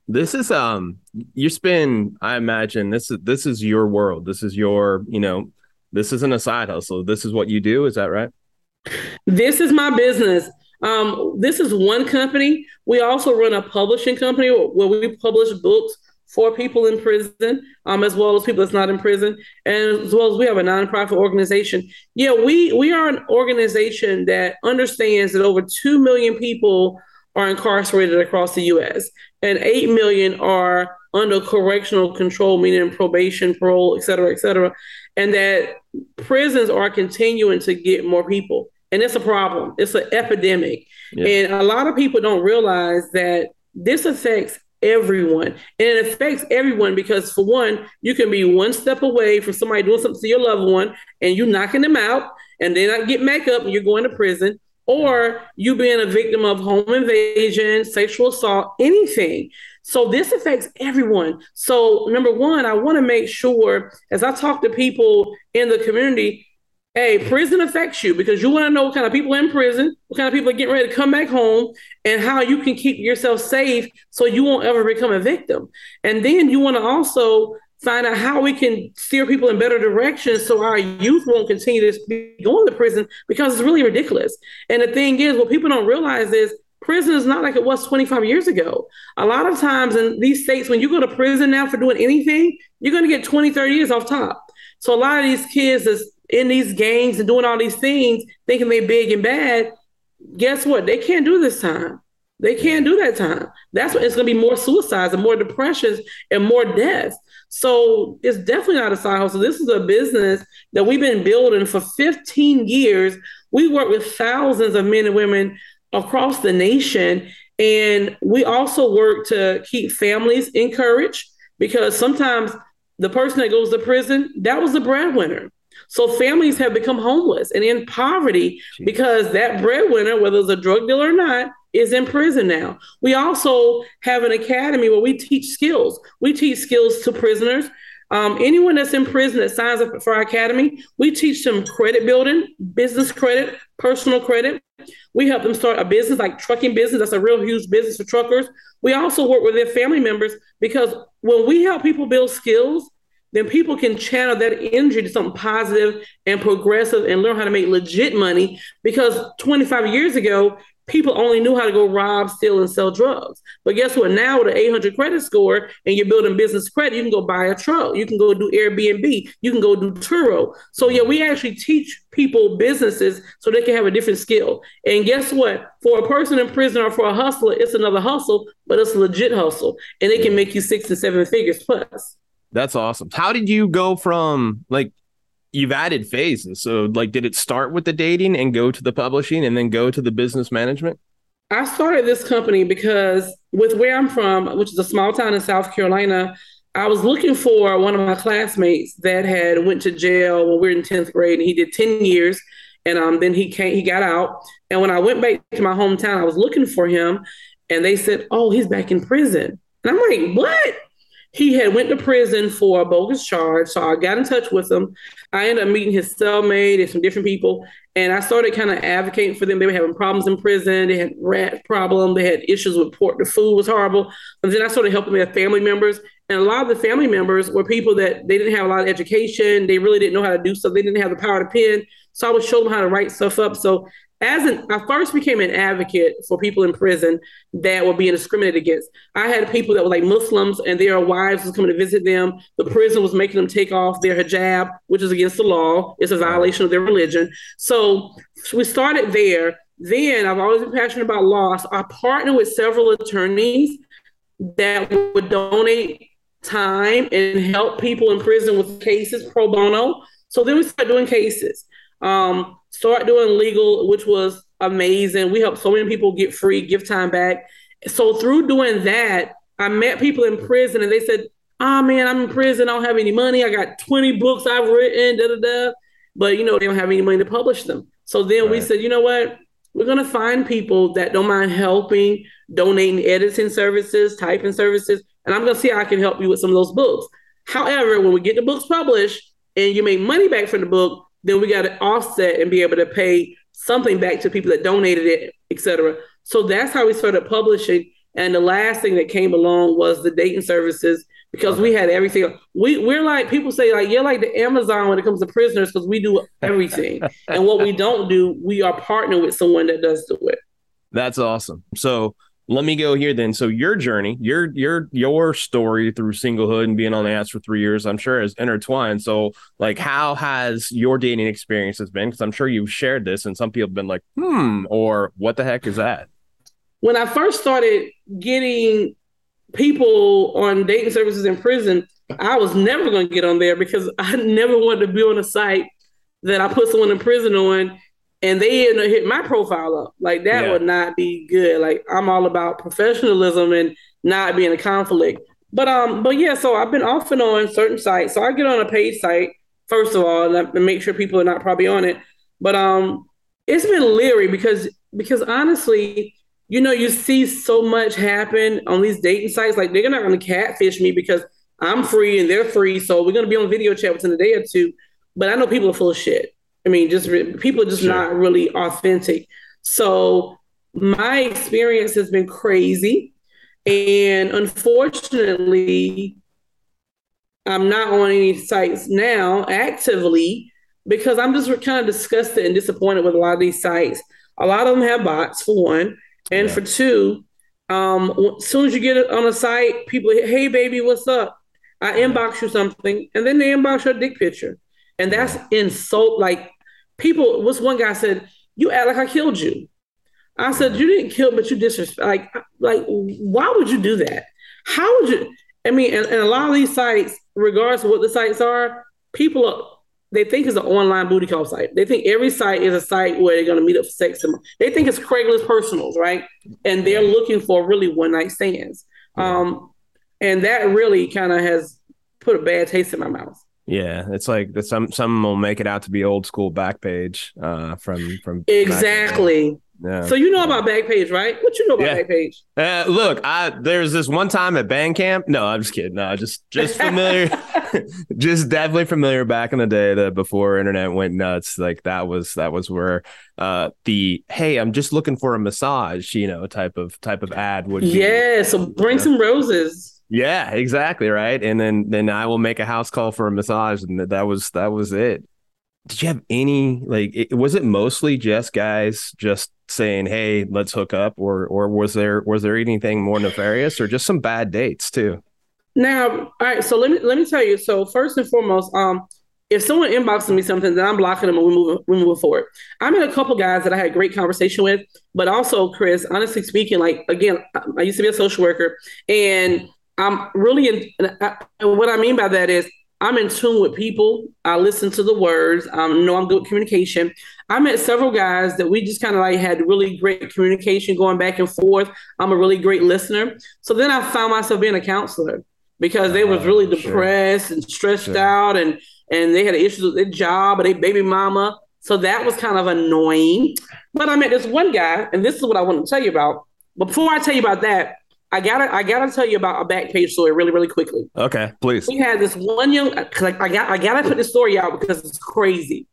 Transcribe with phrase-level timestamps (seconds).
[0.09, 0.99] This is um
[1.33, 4.25] you spend I imagine this is this is your world.
[4.25, 5.51] This is your, you know,
[5.91, 7.03] this isn't a side hustle.
[7.03, 8.29] This is what you do, is that right?
[9.25, 10.49] This is my business.
[10.81, 12.65] Um, this is one company.
[12.85, 18.03] We also run a publishing company where we publish books for people in prison, um,
[18.03, 20.61] as well as people that's not in prison, and as well as we have a
[20.61, 21.87] nonprofit organization.
[22.15, 27.01] Yeah, we we are an organization that understands that over two million people
[27.35, 29.09] are incarcerated across the U.S.
[29.41, 34.73] and eight million are under correctional control, meaning probation, parole, et cetera, et cetera,
[35.15, 35.77] and that
[36.17, 39.73] prisons are continuing to get more people and it's a problem.
[39.77, 41.27] It's an epidemic, yeah.
[41.27, 46.95] and a lot of people don't realize that this affects everyone, and it affects everyone
[46.95, 50.39] because, for one, you can be one step away from somebody doing something to your
[50.39, 53.83] loved one, and you knocking them out, and they not get back up, and you're
[53.83, 59.49] going to prison, or you being a victim of home invasion, sexual assault, anything.
[59.83, 61.41] So this affects everyone.
[61.53, 65.77] So number one, I want to make sure as I talk to people in the
[65.79, 66.46] community
[66.97, 69.95] Hey, prison affects you because you want to know what kind of people in prison,
[70.07, 71.71] what kind of people are getting ready to come back home,
[72.03, 75.69] and how you can keep yourself safe so you won't ever become a victim.
[76.03, 79.77] And then you want to also find out how we can steer people in better
[79.77, 84.35] directions so our youth won't continue to be going to prison because it's really ridiculous.
[84.67, 87.85] And the thing is, what people don't realize is prison is not like it was
[87.85, 88.87] 25 years ago.
[89.17, 91.97] A lot of times in these states, when you go to prison now for doing
[91.97, 94.43] anything, you're going to get 20, 30 years off top.
[94.79, 98.23] So a lot of these kids is in these gangs and doing all these things,
[98.45, 99.71] thinking they're big and bad,
[100.37, 100.85] guess what?
[100.85, 102.01] They can't do this time.
[102.39, 103.47] They can't do that time.
[103.73, 107.17] That's what it's going to be more suicides and more depressions and more deaths.
[107.49, 109.39] So it's definitely not a side hustle.
[109.39, 113.15] This is a business that we've been building for 15 years.
[113.51, 115.57] We work with thousands of men and women
[115.93, 117.29] across the nation.
[117.57, 122.51] And we also work to keep families encouraged because sometimes
[122.99, 125.51] the person that goes to prison, that was the breadwinner.
[125.87, 128.85] So families have become homeless and in poverty Jeez.
[128.85, 132.79] because that breadwinner, whether it's a drug dealer or not, is in prison now.
[133.01, 135.99] We also have an academy where we teach skills.
[136.19, 137.69] We teach skills to prisoners.
[138.09, 142.05] Um, anyone that's in prison that signs up for our academy, we teach them credit
[142.05, 144.63] building, business credit, personal credit.
[145.13, 146.99] We help them start a business like trucking business.
[146.99, 148.47] That's a real huge business for truckers.
[148.81, 152.89] We also work with their family members because when we help people build skills,
[153.33, 157.51] then people can channel that energy to something positive and progressive and learn how to
[157.51, 158.59] make legit money.
[158.83, 163.41] Because 25 years ago, people only knew how to go rob, steal, and sell drugs.
[163.63, 164.11] But guess what?
[164.11, 167.45] Now with an 800 credit score and you're building business credit, you can go buy
[167.45, 167.95] a truck.
[167.95, 169.29] You can go do Airbnb.
[169.41, 170.55] You can go do Turo.
[170.71, 174.61] So yeah, we actually teach people businesses so they can have a different skill.
[174.85, 175.69] And guess what?
[175.83, 178.99] For a person in prison or for a hustler, it's another hustle, but it's a
[178.99, 182.17] legit hustle, and it can make you six to seven figures plus.
[182.57, 183.09] That's awesome.
[183.13, 184.91] How did you go from like
[185.51, 186.59] you've added phases?
[186.63, 189.69] So like did it start with the dating and go to the publishing and then
[189.69, 190.99] go to the business management?
[191.51, 195.39] I started this company because with where I'm from, which is a small town in
[195.39, 196.35] South Carolina,
[196.73, 200.67] I was looking for one of my classmates that had went to jail when we
[200.67, 202.41] were in 10th grade and he did 10 years
[202.85, 204.41] and um, then he came he got out
[204.71, 207.23] and when I went back to my hometown I was looking for him
[207.69, 210.75] and they said, "Oh, he's back in prison." And I'm like, "What?"
[211.37, 213.67] He had went to prison for a bogus charge.
[213.69, 214.95] So I got in touch with him.
[215.31, 217.63] I ended up meeting his cellmate and some different people.
[217.95, 219.59] And I started kind of advocating for them.
[219.59, 220.87] They were having problems in prison.
[220.87, 222.15] They had rat problem.
[222.15, 223.19] They had issues with port.
[223.19, 224.11] The food was horrible.
[224.41, 225.99] And then I started helping their family members.
[226.29, 228.81] And a lot of the family members were people that they didn't have a lot
[228.81, 229.67] of education.
[229.67, 230.73] They really didn't know how to do stuff.
[230.73, 231.85] They didn't have the power to pen.
[232.13, 233.55] So I would show them how to write stuff up.
[233.55, 233.87] So
[234.21, 237.19] as an I first became an advocate for people in prison
[237.53, 238.89] that were being discriminated against.
[239.15, 242.39] I had people that were like Muslims and their wives was coming to visit them.
[242.57, 245.95] The prison was making them take off their hijab, which is against the law.
[245.99, 247.31] It's a violation of their religion.
[247.57, 248.15] So
[248.53, 249.57] we started there.
[249.77, 251.65] Then I've always been passionate about loss.
[251.71, 253.77] I partnered with several attorneys
[254.39, 256.09] that would donate
[256.41, 260.01] time and help people in prison with cases pro bono.
[260.29, 261.65] So then we started doing cases.
[262.01, 265.31] Um, start doing legal, which was amazing.
[265.31, 267.49] We helped so many people get free, give time back.
[267.87, 271.25] So through doing that, I met people in prison and they said,
[271.59, 272.69] Oh man, I'm in prison.
[272.69, 273.43] I don't have any money.
[273.43, 275.73] I got 20 books I've written, da da da.
[276.15, 277.87] But you know, they don't have any money to publish them.
[278.05, 278.51] So then right.
[278.51, 279.39] we said, you know what?
[279.73, 285.41] We're gonna find people that don't mind helping, donating editing services, typing services, and I'm
[285.41, 287.07] gonna see how I can help you with some of those books.
[287.45, 291.06] However, when we get the books published and you make money back from the book,
[291.27, 294.63] then we got to offset and be able to pay something back to people that
[294.63, 295.97] donated it, etc.
[296.23, 297.91] So that's how we started publishing.
[298.15, 302.37] And the last thing that came along was the dating services because we had everything.
[302.55, 305.71] We we're like people say like you're like the Amazon when it comes to prisoners
[305.71, 307.01] because we do everything.
[307.27, 310.39] and what we don't do, we are partnered with someone that does do it.
[310.91, 311.63] That's awesome.
[311.75, 312.15] So
[312.47, 313.33] let me go here then.
[313.33, 317.39] So your journey, your your your story through singlehood and being on the ass for
[317.39, 319.01] three years, I'm sure is intertwined.
[319.01, 322.09] So like, how has your dating experiences been?
[322.09, 325.35] Because I'm sure you've shared this, and some people have been like, hmm, or what
[325.35, 326.07] the heck is that?
[326.79, 328.95] When I first started getting
[329.53, 331.87] people on dating services in prison,
[332.19, 335.17] I was never going to get on there because I never wanted to be on
[335.17, 335.65] a site
[336.23, 337.77] that I put someone in prison on
[338.21, 339.95] and they hit my profile up.
[339.99, 340.51] Like that yeah.
[340.51, 341.61] would not be good.
[341.61, 345.21] Like I'm all about professionalism and not being a conflict.
[345.53, 348.13] But um, but yeah, so I've been off and on certain sites.
[348.13, 349.31] So I get on a paid site
[349.67, 351.97] first of all and make sure people are not probably on it.
[352.41, 353.05] But um,
[353.45, 356.15] it's been leery because because honestly,
[356.47, 359.57] you know, you see so much happen on these dating sites.
[359.57, 361.23] Like they're not going to catfish me because
[361.59, 362.79] I'm free and they're free.
[362.79, 364.73] So we're going to be on video chat within a day or two.
[365.15, 366.35] But I know people are full of shit.
[366.65, 367.93] I mean, just people are just sure.
[367.93, 369.27] not really authentic.
[369.61, 370.37] So
[370.73, 373.13] my experience has been crazy.
[373.65, 376.17] And unfortunately,
[377.45, 380.51] I'm not on any sites now actively
[380.87, 384.01] because I'm just kind of disgusted and disappointed with a lot of these sites.
[384.37, 385.97] A lot of them have bots, for one.
[386.31, 386.53] And yeah.
[386.53, 387.25] for two,
[387.69, 391.37] um, as soon as you get on a site, people, hey, baby, what's up?
[391.81, 394.57] I inbox you something, and then they inbox your dick picture.
[394.99, 396.19] And that's insult.
[396.19, 396.51] Like,
[396.97, 399.69] people, what's one guy said, you act like I killed you.
[400.37, 402.07] I said, you didn't kill, but you disrespect.
[402.07, 404.25] Like, like, why would you do that?
[404.65, 405.35] How would you?
[405.65, 408.85] I mean, and, and a lot of these sites, regardless of what the sites are,
[409.13, 409.63] people are,
[410.11, 411.75] they think it's an online booty call site.
[411.75, 414.23] They think every site is a site where they're going to meet up for sex.
[414.59, 416.23] They think it's Craigslist personals, right?
[416.63, 418.85] And they're looking for really one night stands.
[419.17, 419.71] Um,
[420.21, 421.77] and that really kind of has
[422.21, 423.43] put a bad taste in my mouth.
[423.67, 427.75] Yeah, it's like some some will make it out to be old school Backpage uh,
[427.75, 429.59] from from exactly.
[429.83, 430.05] Yeah.
[430.05, 431.35] So you know about Backpage, right?
[431.43, 432.01] What you know about yeah.
[432.01, 432.41] Backpage?
[432.55, 435.27] Uh, look, I there's this one time at Bandcamp.
[435.27, 435.95] No, I'm just kidding.
[435.95, 437.29] No, just just familiar,
[438.17, 441.59] just definitely familiar back in the day that before internet went nuts.
[441.59, 443.03] Like that was that was where
[443.37, 447.33] uh the hey, I'm just looking for a massage, you know, type of type of
[447.33, 447.81] ad would.
[447.81, 449.11] Be, yeah, so bring you know?
[449.11, 449.96] some roses.
[450.09, 451.41] Yeah, exactly right.
[451.43, 454.49] And then then I will make a house call for a massage, and that was
[454.51, 455.27] that was it.
[455.87, 457.11] Did you have any like?
[457.13, 461.93] It, was it mostly just guys just saying, "Hey, let's hook up," or or was
[461.93, 465.21] there was there anything more nefarious, or just some bad dates too?
[465.75, 466.63] Now, all right.
[466.63, 467.57] So let me let me tell you.
[467.57, 469.07] So first and foremost, um,
[469.49, 472.45] if someone inboxes me something, then I'm blocking them and we move we move forward.
[472.81, 474.81] I met a couple guys that I had great conversation with,
[475.13, 477.43] but also Chris, honestly speaking, like again,
[477.77, 481.07] I used to be a social worker, and I'm really in,
[481.59, 484.27] and what I mean by that is I'm in tune with people.
[484.43, 485.67] I listen to the words.
[485.71, 487.13] I know I'm good communication.
[487.49, 491.17] I met several guys that we just kind of like had really great communication going
[491.17, 491.89] back and forth.
[492.19, 493.37] I'm a really great listener.
[493.61, 495.43] So then I found myself being a counselor
[495.79, 497.55] because they was oh, really depressed sure.
[497.55, 498.17] and stressed sure.
[498.17, 498.79] out and
[499.11, 501.57] and they had issues with their job or their baby mama.
[501.79, 503.55] So that was kind of annoying.
[503.93, 506.09] But I met this one guy, and this is what I want to tell you
[506.09, 506.45] about.
[506.75, 507.95] But before I tell you about that,
[508.31, 511.09] I gotta I gotta tell you about a Backpage story really really quickly.
[511.15, 511.87] Okay, please.
[511.87, 515.05] We had this one young like I got I gotta put this story out because
[515.05, 515.87] it's crazy.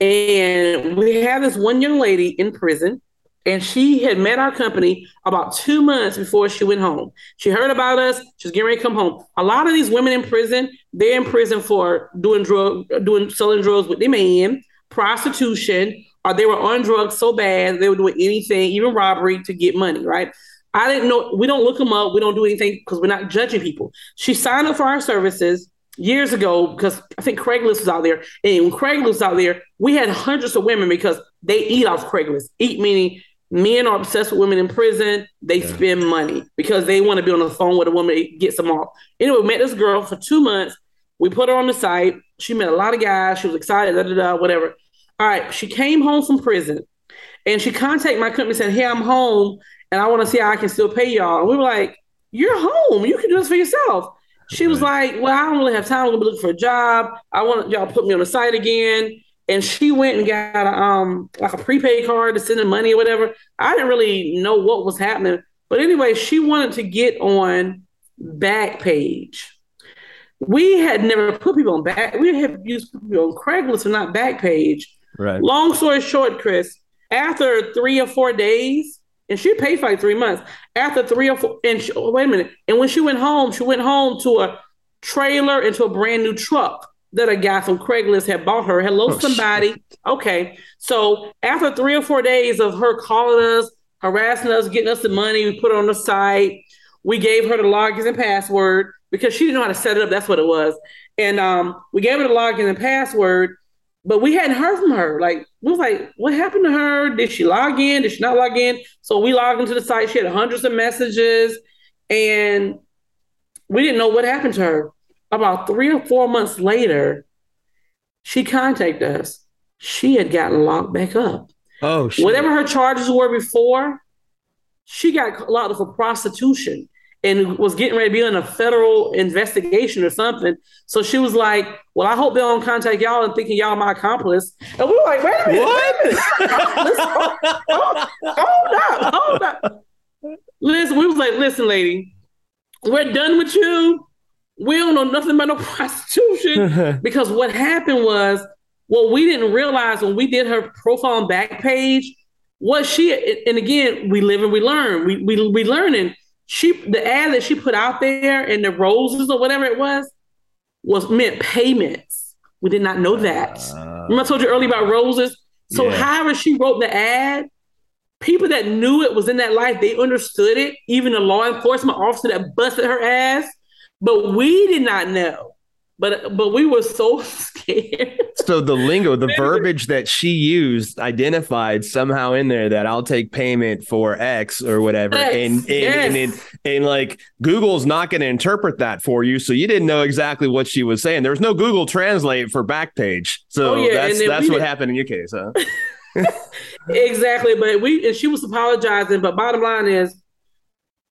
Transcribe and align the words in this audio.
And 0.00 0.96
we 0.96 1.16
had 1.16 1.42
this 1.42 1.56
one 1.56 1.82
young 1.82 1.98
lady 1.98 2.28
in 2.28 2.52
prison, 2.52 3.02
and 3.44 3.62
she 3.62 4.04
had 4.04 4.16
met 4.16 4.38
our 4.38 4.54
company 4.54 5.08
about 5.24 5.52
two 5.56 5.82
months 5.82 6.16
before 6.16 6.48
she 6.48 6.62
went 6.62 6.80
home. 6.80 7.10
She 7.36 7.50
heard 7.50 7.72
about 7.72 7.98
us. 7.98 8.20
She 8.36 8.46
was 8.46 8.52
getting 8.52 8.66
ready 8.66 8.76
to 8.76 8.82
come 8.82 8.94
home. 8.94 9.24
A 9.36 9.42
lot 9.42 9.66
of 9.66 9.72
these 9.72 9.90
women 9.90 10.12
in 10.12 10.22
prison, 10.22 10.70
they're 10.92 11.20
in 11.20 11.24
prison 11.24 11.60
for 11.60 12.10
doing 12.20 12.44
drug, 12.44 12.86
doing 13.02 13.28
selling 13.28 13.60
drugs 13.60 13.88
with 13.88 13.98
their 13.98 14.08
man, 14.08 14.62
prostitution, 14.88 16.04
or 16.24 16.32
they 16.32 16.46
were 16.46 16.60
on 16.60 16.82
drugs 16.82 17.18
so 17.18 17.32
bad 17.32 17.80
they 17.80 17.88
were 17.88 17.96
doing 17.96 18.14
anything, 18.14 18.70
even 18.70 18.94
robbery, 18.94 19.42
to 19.42 19.52
get 19.52 19.74
money, 19.74 20.06
right? 20.06 20.32
I 20.74 20.92
didn't 20.92 21.08
know. 21.08 21.34
We 21.34 21.46
don't 21.46 21.64
look 21.64 21.78
them 21.78 21.92
up. 21.92 22.14
We 22.14 22.20
don't 22.20 22.34
do 22.34 22.44
anything 22.44 22.74
because 22.74 23.00
we're 23.00 23.06
not 23.06 23.30
judging 23.30 23.60
people. 23.60 23.92
She 24.16 24.34
signed 24.34 24.66
up 24.66 24.76
for 24.76 24.84
our 24.84 25.00
services 25.00 25.70
years 25.96 26.32
ago 26.32 26.74
because 26.74 27.02
I 27.18 27.22
think 27.22 27.38
Craigslist 27.38 27.80
was 27.80 27.88
out 27.88 28.02
there. 28.02 28.22
And 28.44 28.64
when 28.64 28.72
Craigslist 28.72 29.04
was 29.04 29.22
out 29.22 29.36
there, 29.36 29.62
we 29.78 29.94
had 29.94 30.08
hundreds 30.08 30.54
of 30.56 30.64
women 30.64 30.88
because 30.88 31.18
they 31.42 31.66
eat 31.66 31.86
off 31.86 32.06
Craigslist. 32.06 32.48
Eat 32.58 32.80
meaning 32.80 33.20
men 33.50 33.86
are 33.86 33.96
obsessed 33.96 34.30
with 34.30 34.40
women 34.40 34.58
in 34.58 34.68
prison. 34.68 35.26
They 35.42 35.60
yeah. 35.60 35.74
spend 35.74 36.06
money 36.06 36.44
because 36.56 36.86
they 36.86 37.00
want 37.00 37.18
to 37.18 37.24
be 37.24 37.32
on 37.32 37.40
the 37.40 37.50
phone 37.50 37.78
with 37.78 37.88
a 37.88 37.90
woman 37.90 38.14
that 38.14 38.38
gets 38.38 38.56
them 38.56 38.70
off. 38.70 38.88
Anyway, 39.18 39.38
we 39.40 39.46
met 39.46 39.58
this 39.58 39.74
girl 39.74 40.02
for 40.02 40.16
two 40.16 40.40
months. 40.40 40.76
We 41.18 41.30
put 41.30 41.48
her 41.48 41.54
on 41.54 41.66
the 41.66 41.74
site. 41.74 42.16
She 42.38 42.54
met 42.54 42.68
a 42.68 42.76
lot 42.76 42.94
of 42.94 43.00
guys. 43.00 43.38
She 43.38 43.48
was 43.48 43.56
excited, 43.56 43.94
da, 43.94 44.02
da, 44.04 44.14
da, 44.14 44.36
whatever. 44.36 44.74
All 45.18 45.26
right. 45.26 45.52
She 45.52 45.66
came 45.66 46.02
home 46.02 46.24
from 46.24 46.38
prison 46.38 46.86
and 47.44 47.60
she 47.60 47.72
contacted 47.72 48.20
my 48.20 48.28
company 48.28 48.50
and 48.50 48.56
said, 48.56 48.70
Hey, 48.72 48.84
I'm 48.84 49.02
home 49.02 49.58
and 49.90 50.00
I 50.00 50.06
want 50.08 50.22
to 50.22 50.26
see 50.26 50.38
how 50.38 50.50
I 50.50 50.56
can 50.56 50.68
still 50.68 50.92
pay 50.92 51.12
y'all. 51.12 51.40
And 51.40 51.48
we 51.48 51.56
were 51.56 51.62
like, 51.62 51.96
You're 52.30 52.58
home. 52.58 53.04
You 53.06 53.18
can 53.18 53.30
do 53.30 53.36
this 53.36 53.48
for 53.48 53.54
yourself. 53.54 54.14
She 54.50 54.66
was 54.66 54.80
like, 54.80 55.16
Well, 55.20 55.34
I 55.34 55.50
don't 55.50 55.58
really 55.58 55.74
have 55.74 55.86
time. 55.86 56.06
I'm 56.06 56.12
gonna 56.12 56.18
be 56.18 56.24
looking 56.26 56.40
for 56.40 56.50
a 56.50 56.56
job. 56.56 57.12
I 57.32 57.42
want 57.42 57.70
y'all 57.70 57.86
to 57.86 57.92
put 57.92 58.06
me 58.06 58.14
on 58.14 58.20
the 58.20 58.26
site 58.26 58.54
again. 58.54 59.20
And 59.48 59.64
she 59.64 59.92
went 59.92 60.18
and 60.18 60.26
got 60.26 60.66
a, 60.66 60.78
um 60.78 61.30
like 61.40 61.54
a 61.54 61.58
prepaid 61.58 62.06
card 62.06 62.34
to 62.34 62.40
send 62.40 62.60
the 62.60 62.64
money 62.64 62.92
or 62.92 62.96
whatever. 62.96 63.34
I 63.58 63.72
didn't 63.74 63.88
really 63.88 64.36
know 64.36 64.56
what 64.56 64.84
was 64.84 64.98
happening. 64.98 65.42
But 65.68 65.80
anyway, 65.80 66.14
she 66.14 66.38
wanted 66.38 66.72
to 66.72 66.82
get 66.82 67.20
on 67.20 67.82
Backpage. 68.20 69.44
We 70.40 70.78
had 70.78 71.02
never 71.02 71.36
put 71.36 71.56
people 71.56 71.74
on 71.74 71.82
back. 71.82 72.14
We 72.14 72.40
had 72.40 72.60
used 72.64 72.92
people 72.92 73.18
on 73.18 73.34
Craigslist 73.34 73.84
and 73.84 73.92
not 73.92 74.14
Backpage. 74.14 74.84
Right. 75.18 75.42
Long 75.42 75.74
story 75.74 76.00
short, 76.00 76.38
Chris, 76.38 76.78
after 77.10 77.72
three 77.72 78.00
or 78.00 78.06
four 78.06 78.32
days, 78.32 78.97
and 79.28 79.38
she 79.38 79.54
paid 79.54 79.80
for 79.80 79.86
like 79.86 80.00
three 80.00 80.14
months. 80.14 80.42
After 80.74 81.06
three 81.06 81.28
or 81.28 81.36
four, 81.36 81.58
and 81.64 81.80
she, 81.80 81.92
oh, 81.92 82.10
wait 82.10 82.24
a 82.24 82.28
minute. 82.28 82.50
And 82.66 82.78
when 82.78 82.88
she 82.88 83.00
went 83.00 83.18
home, 83.18 83.52
she 83.52 83.62
went 83.62 83.82
home 83.82 84.20
to 84.22 84.40
a 84.40 84.60
trailer 85.02 85.60
into 85.62 85.84
a 85.84 85.88
brand 85.88 86.22
new 86.22 86.34
truck 86.34 86.90
that 87.12 87.28
a 87.28 87.36
guy 87.36 87.60
from 87.60 87.78
Craigslist 87.78 88.26
had 88.26 88.44
bought 88.44 88.66
her. 88.66 88.80
Hello, 88.82 89.08
oh, 89.10 89.18
somebody. 89.18 89.68
Shit. 89.68 89.98
Okay. 90.06 90.58
So 90.78 91.32
after 91.42 91.74
three 91.74 91.94
or 91.94 92.02
four 92.02 92.22
days 92.22 92.60
of 92.60 92.78
her 92.78 92.98
calling 93.00 93.44
us, 93.44 93.70
harassing 93.98 94.50
us, 94.50 94.68
getting 94.68 94.88
us 94.88 95.02
the 95.02 95.08
money, 95.08 95.44
we 95.44 95.60
put 95.60 95.72
on 95.72 95.86
the 95.86 95.94
site. 95.94 96.62
We 97.02 97.18
gave 97.18 97.48
her 97.48 97.56
the 97.56 97.62
logins 97.62 98.06
and 98.06 98.16
password 98.16 98.92
because 99.10 99.32
she 99.32 99.44
didn't 99.44 99.54
know 99.54 99.62
how 99.62 99.68
to 99.68 99.74
set 99.74 99.96
it 99.96 100.02
up. 100.02 100.10
That's 100.10 100.28
what 100.28 100.38
it 100.38 100.46
was. 100.46 100.74
And 101.16 101.40
um, 101.40 101.80
we 101.92 102.00
gave 102.00 102.18
her 102.18 102.28
the 102.28 102.34
login 102.34 102.68
and 102.68 102.78
password, 102.78 103.56
but 104.04 104.22
we 104.22 104.34
hadn't 104.34 104.56
heard 104.56 104.80
from 104.80 104.92
her. 104.92 105.20
Like, 105.20 105.46
we 105.60 105.70
was 105.70 105.78
like, 105.78 106.10
what 106.16 106.32
happened 106.32 106.64
to 106.64 106.72
her? 106.72 107.14
Did 107.14 107.30
she 107.30 107.44
log 107.44 107.78
in? 107.78 108.02
Did 108.02 108.12
she 108.12 108.20
not 108.20 108.36
log 108.36 108.56
in? 108.56 108.78
So 109.02 109.18
we 109.18 109.34
logged 109.34 109.60
into 109.60 109.74
the 109.74 109.80
site. 109.80 110.10
She 110.10 110.18
had 110.18 110.32
hundreds 110.32 110.64
of 110.64 110.72
messages 110.72 111.58
and 112.08 112.78
we 113.68 113.82
didn't 113.82 113.98
know 113.98 114.08
what 114.08 114.24
happened 114.24 114.54
to 114.54 114.64
her. 114.64 114.90
About 115.30 115.66
three 115.66 115.92
or 115.92 116.04
four 116.06 116.26
months 116.26 116.58
later, 116.58 117.26
she 118.22 118.44
contacted 118.44 119.20
us. 119.20 119.44
She 119.76 120.16
had 120.16 120.30
gotten 120.30 120.64
locked 120.64 120.92
back 120.92 121.14
up. 121.14 121.50
Oh, 121.82 122.08
shit. 122.08 122.24
whatever 122.24 122.50
her 122.50 122.64
charges 122.64 123.10
were 123.10 123.30
before, 123.38 124.02
she 124.84 125.12
got 125.12 125.50
locked 125.50 125.72
up 125.72 125.76
for 125.76 125.92
prostitution 125.92 126.88
and 127.24 127.58
was 127.58 127.74
getting 127.74 127.96
ready 127.96 128.10
to 128.10 128.12
be 128.12 128.20
in 128.20 128.36
a 128.36 128.42
federal 128.42 129.12
investigation 129.12 130.04
or 130.04 130.10
something. 130.10 130.56
So 130.86 131.02
she 131.02 131.18
was 131.18 131.34
like, 131.34 131.66
Well, 131.94 132.06
I 132.06 132.14
hope 132.14 132.34
they 132.34 132.40
don't 132.40 132.62
contact 132.62 133.00
y'all 133.00 133.24
and 133.24 133.34
thinking 133.34 133.56
y'all 133.56 133.76
my 133.76 133.92
accomplice. 133.92 134.54
And 134.78 134.88
we 134.88 134.96
were 134.96 135.04
like, 135.04 135.22
Wait 135.22 135.34
a 135.34 135.48
minute, 135.48 135.62
what? 135.62 135.96
wait 136.04 136.12
a 136.12 136.46
minute. 136.78 136.98
hold, 136.98 137.38
hold, 137.68 138.08
hold 138.22 139.02
up, 139.02 139.14
hold 139.14 139.42
up. 139.42 139.84
Listen, 140.60 140.98
we 140.98 141.06
was 141.06 141.16
like, 141.16 141.32
Listen, 141.32 141.66
lady, 141.66 142.14
we're 142.84 143.12
done 143.12 143.38
with 143.38 143.54
you. 143.54 144.06
We 144.60 144.76
don't 144.76 144.94
know 144.94 145.04
nothing 145.04 145.34
about 145.34 145.48
no 145.48 145.56
prostitution. 145.58 147.00
because 147.02 147.30
what 147.30 147.52
happened 147.52 148.04
was, 148.04 148.44
what 148.86 149.12
we 149.12 149.26
didn't 149.26 149.52
realize 149.52 150.00
when 150.00 150.16
we 150.16 150.28
did 150.28 150.46
her 150.46 150.72
profile 150.82 151.18
and 151.18 151.28
Backpage, 151.28 152.04
what 152.58 152.86
she 152.86 153.12
and 153.46 153.58
again, 153.58 154.08
we 154.08 154.20
live 154.20 154.42
and 154.42 154.50
we 154.50 154.60
learn. 154.60 155.06
We 155.06 155.22
we 155.22 155.48
we 155.48 155.64
learning 155.64 156.14
she 156.50 156.72
the 156.72 157.06
ad 157.06 157.34
that 157.34 157.42
she 157.42 157.54
put 157.54 157.74
out 157.74 158.00
there 158.00 158.42
and 158.42 158.64
the 158.64 158.72
roses 158.72 159.28
or 159.28 159.38
whatever 159.38 159.66
it 159.66 159.78
was 159.78 160.10
was 160.82 161.10
meant 161.10 161.38
payments. 161.40 162.36
We 162.62 162.70
did 162.70 162.80
not 162.80 162.98
know 162.98 163.16
that. 163.16 163.58
Uh, 163.70 164.06
Remember 164.08 164.22
I 164.22 164.24
told 164.24 164.40
you 164.40 164.48
earlier 164.48 164.68
about 164.70 164.88
roses? 164.88 165.38
So 165.70 165.84
yeah. 165.84 165.96
however 166.02 166.34
she 166.34 166.56
wrote 166.56 166.80
the 166.80 166.92
ad, 166.92 167.48
people 168.20 168.48
that 168.48 168.66
knew 168.66 169.02
it 169.02 169.14
was 169.14 169.28
in 169.28 169.36
that 169.36 169.52
life, 169.52 169.78
they 169.82 169.94
understood 169.98 170.56
it. 170.56 170.74
Even 170.88 171.12
the 171.12 171.20
law 171.20 171.44
enforcement 171.44 171.98
officer 171.98 172.28
that 172.28 172.56
busted 172.56 172.86
her 172.86 173.02
ass, 173.02 173.46
but 174.00 174.32
we 174.32 174.68
did 174.68 174.82
not 174.82 175.08
know 175.08 175.52
but 175.98 176.36
but 176.36 176.52
we 176.52 176.64
were 176.64 176.82
so 176.82 177.20
scared. 177.22 178.20
So 178.36 178.60
the 178.60 178.74
lingo, 178.74 179.16
the 179.16 179.32
verbiage 179.36 179.88
that 179.88 180.08
she 180.08 180.30
used, 180.30 180.98
identified 180.98 181.84
somehow 181.84 182.32
in 182.34 182.48
there 182.48 182.68
that 182.68 182.86
I'll 182.86 183.02
take 183.02 183.32
payment 183.32 183.84
for 183.84 184.18
X 184.18 184.62
or 184.62 184.80
whatever, 184.80 185.16
X, 185.16 185.34
and 185.34 185.58
and, 185.58 185.68
yes. 185.68 186.06
and, 186.06 186.16
and, 186.16 186.42
and 186.64 186.84
like 186.84 187.20
Google's 187.42 187.84
not 187.84 188.10
going 188.10 188.20
to 188.20 188.26
interpret 188.26 188.78
that 188.78 189.02
for 189.02 189.24
you, 189.24 189.38
so 189.38 189.52
you 189.52 189.66
didn't 189.66 189.86
know 189.86 190.02
exactly 190.02 190.48
what 190.48 190.66
she 190.66 190.82
was 190.82 191.02
saying. 191.02 191.22
There 191.24 191.32
was 191.32 191.40
no 191.40 191.52
Google 191.52 191.86
Translate 191.86 192.50
for 192.50 192.64
Backpage, 192.64 193.38
so 193.48 193.74
oh, 193.74 193.84
yeah. 193.84 193.94
that's 193.94 194.26
that's 194.26 194.48
what 194.48 194.60
happened 194.60 194.90
in 194.90 194.94
your 194.94 195.04
case, 195.04 195.34
huh? 195.34 195.52
exactly, 196.88 197.54
but 197.56 197.80
we 197.80 198.06
and 198.06 198.16
she 198.16 198.28
was 198.28 198.44
apologizing, 198.44 199.20
but 199.20 199.36
bottom 199.36 199.62
line 199.62 199.88
is 199.88 200.14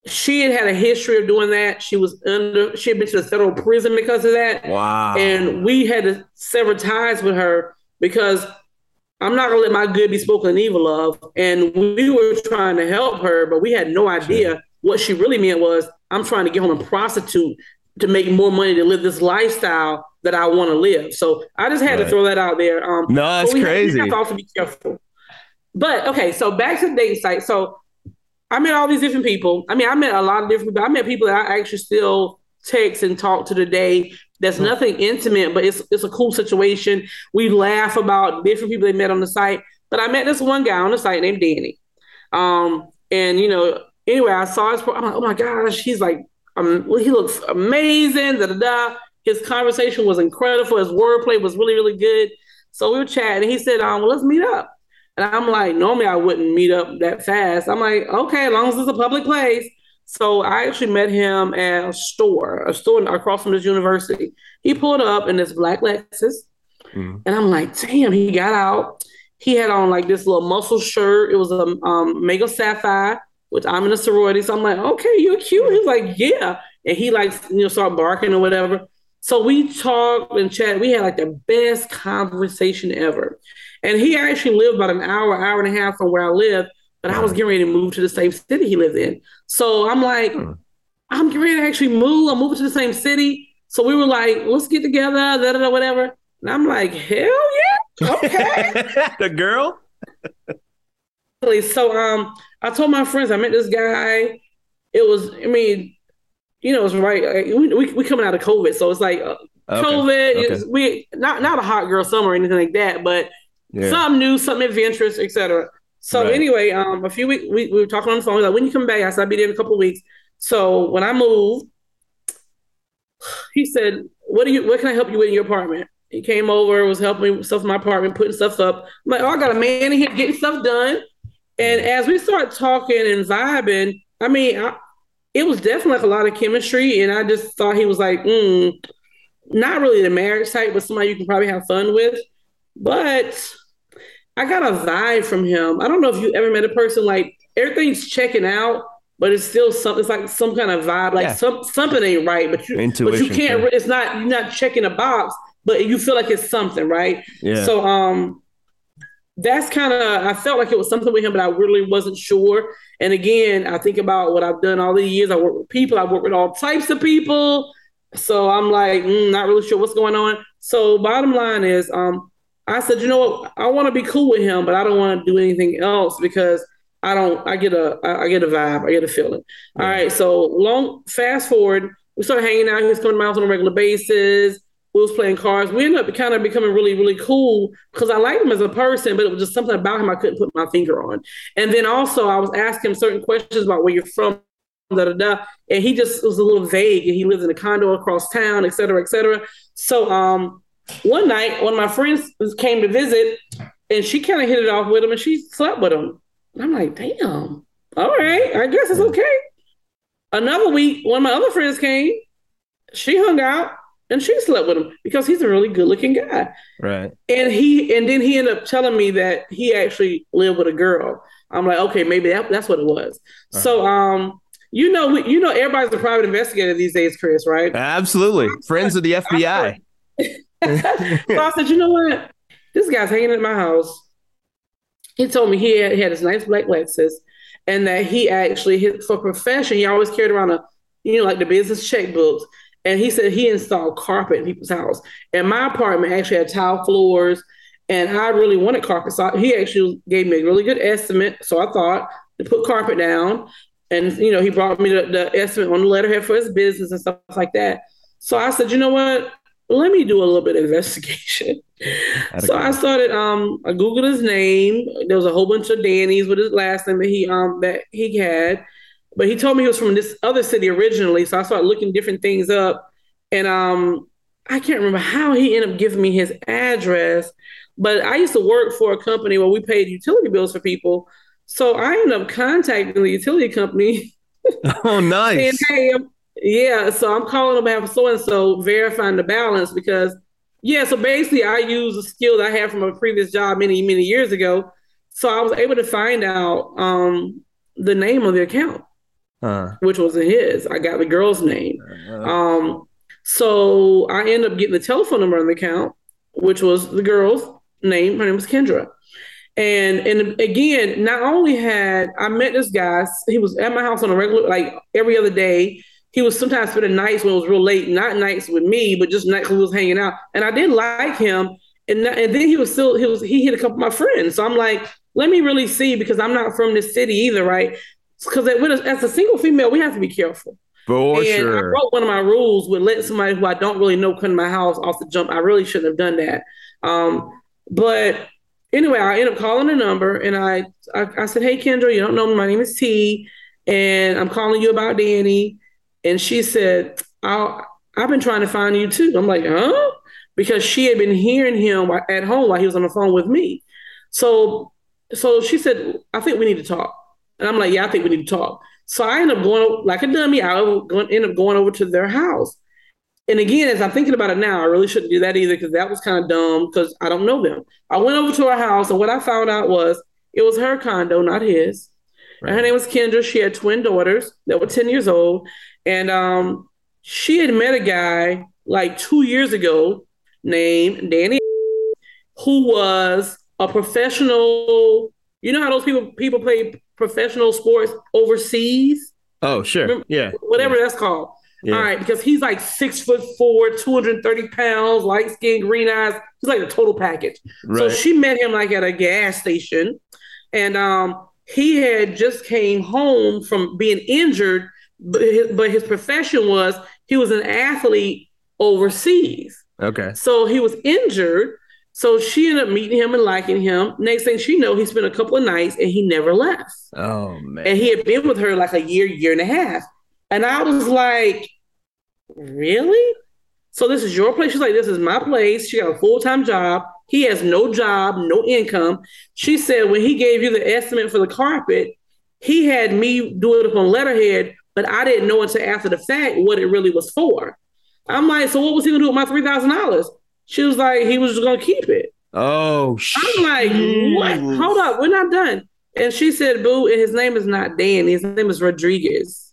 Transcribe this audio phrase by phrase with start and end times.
[0.09, 1.81] she had had a history of doing that.
[1.81, 4.67] She was under, she had been to the federal prison because of that.
[4.67, 5.15] Wow.
[5.17, 8.45] And we had to sever ties with her because
[9.19, 11.19] I'm not gonna let my good be spoken evil of.
[11.35, 14.63] And we were trying to help her, but we had no idea sure.
[14.81, 17.57] what she really meant was I'm trying to get home and prostitute
[17.99, 21.13] to make more money to live this lifestyle that I want to live.
[21.13, 22.03] So I just had right.
[22.03, 22.83] to throw that out there.
[22.83, 23.95] Um, no, that's crazy.
[23.95, 25.01] You have, to also be careful.
[25.73, 27.43] But okay, so back to the dating site.
[27.43, 27.77] So
[28.49, 29.65] I met all these different people.
[29.69, 30.83] I mean, I met a lot of different people.
[30.83, 34.13] I met people that I actually still text and talk to today.
[34.39, 37.07] That's nothing intimate, but it's it's a cool situation.
[37.33, 39.61] We laugh about different people they met on the site.
[39.89, 41.79] But I met this one guy on the site named Danny.
[42.31, 44.81] Um, and you know, anyway, I saw his.
[44.81, 46.19] I'm like, oh my gosh, he's like,
[46.55, 48.39] um, he looks amazing.
[48.39, 48.95] Da da da.
[49.23, 50.77] His conversation was incredible.
[50.77, 52.29] His wordplay was really really good.
[52.71, 53.43] So we were chatting.
[53.43, 54.76] And he said, um, well, let's meet up.
[55.17, 57.67] And I'm like, normally I wouldn't meet up that fast.
[57.67, 59.67] I'm like, okay, as long as it's a public place.
[60.05, 64.31] So I actually met him at a store, a store across from this university.
[64.61, 66.33] He pulled up in this black Lexus.
[66.93, 67.23] Mm.
[67.25, 69.03] And I'm like, damn, he got out.
[69.39, 71.33] He had on like this little muscle shirt.
[71.33, 73.17] It was a um, Omega Psi Phi,
[73.49, 74.41] which I'm in a sorority.
[74.41, 75.71] So I'm like, okay, you're cute.
[75.73, 76.61] He's like, yeah.
[76.85, 78.87] And he like, you know, start barking or whatever.
[79.19, 80.79] So we talked and chatted.
[80.79, 83.39] We had like the best conversation ever.
[83.83, 86.67] And he actually lived about an hour, hour and a half from where I live,
[87.01, 89.21] but I was getting ready to move to the same city he lived in.
[89.47, 90.53] So I'm like, hmm.
[91.09, 92.31] I'm getting ready to actually move.
[92.31, 93.49] I'm moving to the same city.
[93.69, 96.15] So we were like, let's get together, da, da, da, whatever.
[96.41, 98.09] And I'm like, hell yeah.
[98.15, 98.83] Okay.
[99.19, 99.79] the girl?
[101.71, 104.39] so um I told my friends I met this guy.
[104.93, 105.95] It was, I mean,
[106.61, 107.45] you know, it's right.
[107.45, 109.37] We, we, we coming out of COVID, so it's like uh,
[109.69, 109.89] okay.
[109.89, 110.51] COVID.
[110.51, 110.63] Okay.
[110.67, 113.29] we not not a hot girl summer or anything like that, but
[113.71, 113.89] Yeah.
[113.89, 115.69] something new, something adventurous, etc.
[115.99, 116.33] So Right.
[116.33, 118.35] anyway, um, a few weeks we, we were talking on the phone.
[118.35, 119.79] He's like, when you come back, I said I'll be there in a couple of
[119.79, 119.99] weeks.
[120.37, 121.67] So when I moved,
[123.53, 124.67] he said, "What do you?
[124.67, 127.31] What can I help you with in your apartment?" He came over, was helping me
[127.31, 128.85] with stuff in my apartment, putting stuff up.
[128.85, 131.01] I'm like, "Oh, I got a man in here getting stuff done."
[131.59, 134.77] And as we start talking and vibing, I mean, I,
[135.33, 138.23] it was definitely like a lot of chemistry, and I just thought he was like,
[138.23, 138.73] mm,
[139.47, 142.19] not really the marriage type, but somebody you can probably have fun with.
[142.75, 143.53] But
[144.37, 145.81] I got a vibe from him.
[145.81, 148.83] I don't know if you ever met a person like everything's checking out,
[149.19, 149.99] but it's still something.
[150.01, 151.33] It's like some kind of vibe, like Yeah.
[151.33, 152.49] some something ain't right.
[152.51, 153.61] But you, but you can't.
[153.63, 153.69] yeah.
[153.73, 154.15] It's not.
[154.17, 155.33] You're not checking a box,
[155.65, 157.23] but you feel like it's something, right?
[157.41, 157.65] Yeah.
[157.65, 158.41] So um,
[159.37, 160.01] that's kind of.
[160.25, 162.73] I felt like it was something with him, but I really wasn't sure.
[162.99, 165.31] And again, I think about what I've done all these years.
[165.31, 165.97] I work with people.
[165.99, 167.71] I work with all types of people.
[168.15, 170.43] So I'm like, mm, not really sure what's going on.
[170.59, 172.31] So bottom line is, um,
[172.67, 173.53] I said, you know what?
[173.57, 176.19] I want to be cool with him, but I don't want to do anything else
[176.19, 176.65] because
[177.01, 177.47] I don't.
[177.47, 177.97] I get a.
[178.03, 178.87] I get a vibe.
[178.87, 179.43] I get a feeling.
[179.79, 180.11] All right.
[180.11, 181.03] So long.
[181.07, 181.91] Fast forward.
[182.15, 182.81] We started hanging out.
[182.81, 184.59] He was coming to my house on a regular basis.
[184.93, 185.71] We was playing cards.
[185.71, 188.69] We ended up kind of becoming really, really cool because I liked him as a
[188.69, 191.21] person, but it was just something about him I couldn't put my finger on.
[191.55, 194.39] And then also I was asking him certain questions about where you're from,
[194.89, 195.45] da da da.
[195.69, 197.05] And he just was a little vague.
[197.05, 199.41] And he lives in a condo across town, et cetera, et cetera.
[199.75, 200.63] So um,
[201.03, 203.39] one night, one of my friends came to visit,
[203.89, 206.21] and she kind of hit it off with him, and she slept with him.
[206.53, 207.65] And I'm like, damn.
[207.95, 209.37] All right, I guess it's okay.
[210.31, 212.13] Another week, one of my other friends came.
[212.93, 213.71] She hung out
[214.09, 216.49] and she slept with him because he's a really good looking guy.
[216.79, 217.11] Right.
[217.27, 220.73] And he and then he ended up telling me that he actually lived with a
[220.73, 221.23] girl.
[221.49, 223.19] I'm like, okay, maybe that, that's what it was.
[223.51, 224.39] So um,
[224.71, 227.73] you know, you know, everybody's a private investigator these days, Chris, right?
[227.75, 228.47] Absolutely.
[228.67, 229.79] Friends of the FBI.
[230.63, 232.31] so I said, you know what?
[232.73, 234.07] This guy's hanging at my house.
[235.15, 237.11] He told me he had, he had his nice black Lexus,
[237.65, 240.63] and that he actually, his, for profession, he always carried around a,
[241.03, 242.41] you know, like the business checkbooks.
[242.85, 245.01] And he said he installed carpet in people's house.
[245.33, 247.43] And my apartment actually had tile floors,
[247.89, 249.13] and I really wanted carpet.
[249.13, 251.37] So he actually gave me a really good estimate.
[251.41, 253.49] So I thought to put carpet down,
[253.89, 256.91] and you know, he brought me the, the estimate on the letterhead for his business
[256.91, 257.81] and stuff like that.
[258.19, 259.31] So I said, you know what?
[259.69, 261.61] Let me do a little bit of investigation.
[262.39, 263.11] so I started.
[263.11, 264.87] Um, I googled his name.
[265.07, 267.81] There was a whole bunch of Danny's with his last name that he um that
[267.91, 268.65] he had,
[269.15, 271.25] but he told me he was from this other city originally.
[271.25, 272.89] So I started looking different things up,
[273.31, 274.07] and um,
[274.49, 277.31] I can't remember how he ended up giving me his address.
[277.77, 281.07] But I used to work for a company where we paid utility bills for people.
[281.45, 284.13] So I ended up contacting the utility company
[284.83, 285.59] Oh, saying, nice.
[285.69, 286.09] hey, I'm-
[286.41, 290.15] yeah, so I'm calling on behalf of so and so, verifying the balance because,
[290.61, 293.81] yeah, so basically I use a skill that I had from a previous job many,
[293.81, 294.71] many years ago.
[295.09, 297.41] So I was able to find out um,
[297.75, 298.83] the name of the account,
[299.41, 300.67] Uh, which wasn't his.
[300.67, 301.77] I got the girl's name.
[302.23, 302.87] Um,
[303.23, 305.93] so I end up getting the telephone number on the account,
[306.33, 307.43] which was the girl's
[307.81, 308.17] name.
[308.19, 308.87] Her name was Kendra.
[309.57, 314.03] And and again, not only had I met this guy, he was at my house
[314.03, 315.83] on a regular, like every other day.
[316.17, 319.11] He was sometimes spending nights when it was real late, not nights with me, but
[319.11, 320.15] just nights we was hanging out.
[320.33, 321.55] And I did like him.
[321.87, 324.33] And and then he was still he was he hit a couple of my friends.
[324.33, 327.77] So I'm like, let me really see because I'm not from this city either, right?
[328.25, 330.57] Because as a single female, we have to be careful.
[331.17, 333.95] for and I broke one of my rules with letting somebody who I don't really
[333.95, 335.29] know come to my house off the jump.
[335.29, 336.45] I really shouldn't have done that.
[336.81, 337.29] Um,
[337.69, 338.27] but
[338.73, 340.65] anyway, I ended up calling the number and I,
[340.95, 342.33] I I said, Hey Kendra, you don't know me.
[342.33, 343.29] My name is T,
[343.67, 345.59] and I'm calling you about Danny.
[346.07, 347.61] And she said, i
[347.97, 349.13] I've been trying to find you too.
[349.17, 349.91] I'm like, huh?
[350.35, 353.25] Because she had been hearing him at home while he was on the phone with
[353.25, 353.63] me.
[354.11, 354.71] So
[355.13, 356.95] so she said, I think we need to talk.
[357.39, 358.61] And I'm like, yeah, I think we need to talk.
[358.85, 360.41] So I end up going like a dummy.
[360.41, 362.55] I end up going over to their house.
[363.27, 365.73] And again, as I'm thinking about it now, I really shouldn't do that either because
[365.73, 367.63] that was kind of dumb because I don't know them.
[367.89, 370.01] I went over to her house, and what I found out was
[370.33, 371.89] it was her condo, not his.
[372.41, 373.23] And her name was Kendra.
[373.23, 375.47] She had twin daughters that were 10 years old.
[375.87, 376.67] And um,
[377.01, 380.05] she had met a guy like two years ago
[380.43, 381.39] named Danny,
[382.43, 385.13] who was a professional.
[385.41, 389.83] You know how those people people play professional sports overseas, Oh, sure.
[389.83, 390.31] Remember- Yeah.
[390.41, 391.29] whatever that's called.
[391.63, 391.75] Yeah.
[391.75, 396.13] All right, because he's like six foot four, 230 pounds, light skin, green eyes.
[396.41, 397.39] He's like a total package.
[397.65, 397.79] Right.
[397.79, 399.99] So she met him like at a gas station,
[400.53, 404.69] and um, he had just came home from being injured,
[404.99, 406.75] but his, but his profession was
[407.05, 408.29] he was an athlete
[408.59, 409.63] overseas.
[409.81, 410.13] Okay.
[410.13, 411.57] So he was injured.
[411.93, 413.93] So she ended up meeting him and liking him.
[413.97, 416.71] Next thing she know, he spent a couple of nights and he never left.
[416.95, 417.65] Oh man.
[417.65, 419.83] And he had been with her like a year, year and a half.
[420.29, 421.49] And I was like,
[422.35, 423.13] really?
[423.71, 424.51] So this is your place?
[424.51, 425.69] She's like, this is my place.
[425.69, 426.83] She got a full time job.
[427.07, 428.99] He has no job, no income.
[429.33, 431.93] She said when he gave you the estimate for the carpet,
[432.39, 435.97] he had me do it up on letterhead, but I didn't know until after the
[435.97, 437.57] fact what it really was for.
[438.07, 440.07] I'm like, so what was he gonna do with my three thousand dollars?
[440.45, 442.13] She was like, he was just gonna keep it.
[442.31, 443.71] Oh, I'm like,
[444.15, 444.55] what?
[444.55, 445.67] Hold up, we're not done.
[445.95, 449.51] And she said, Boo, and his name is not Dan, his name is Rodriguez.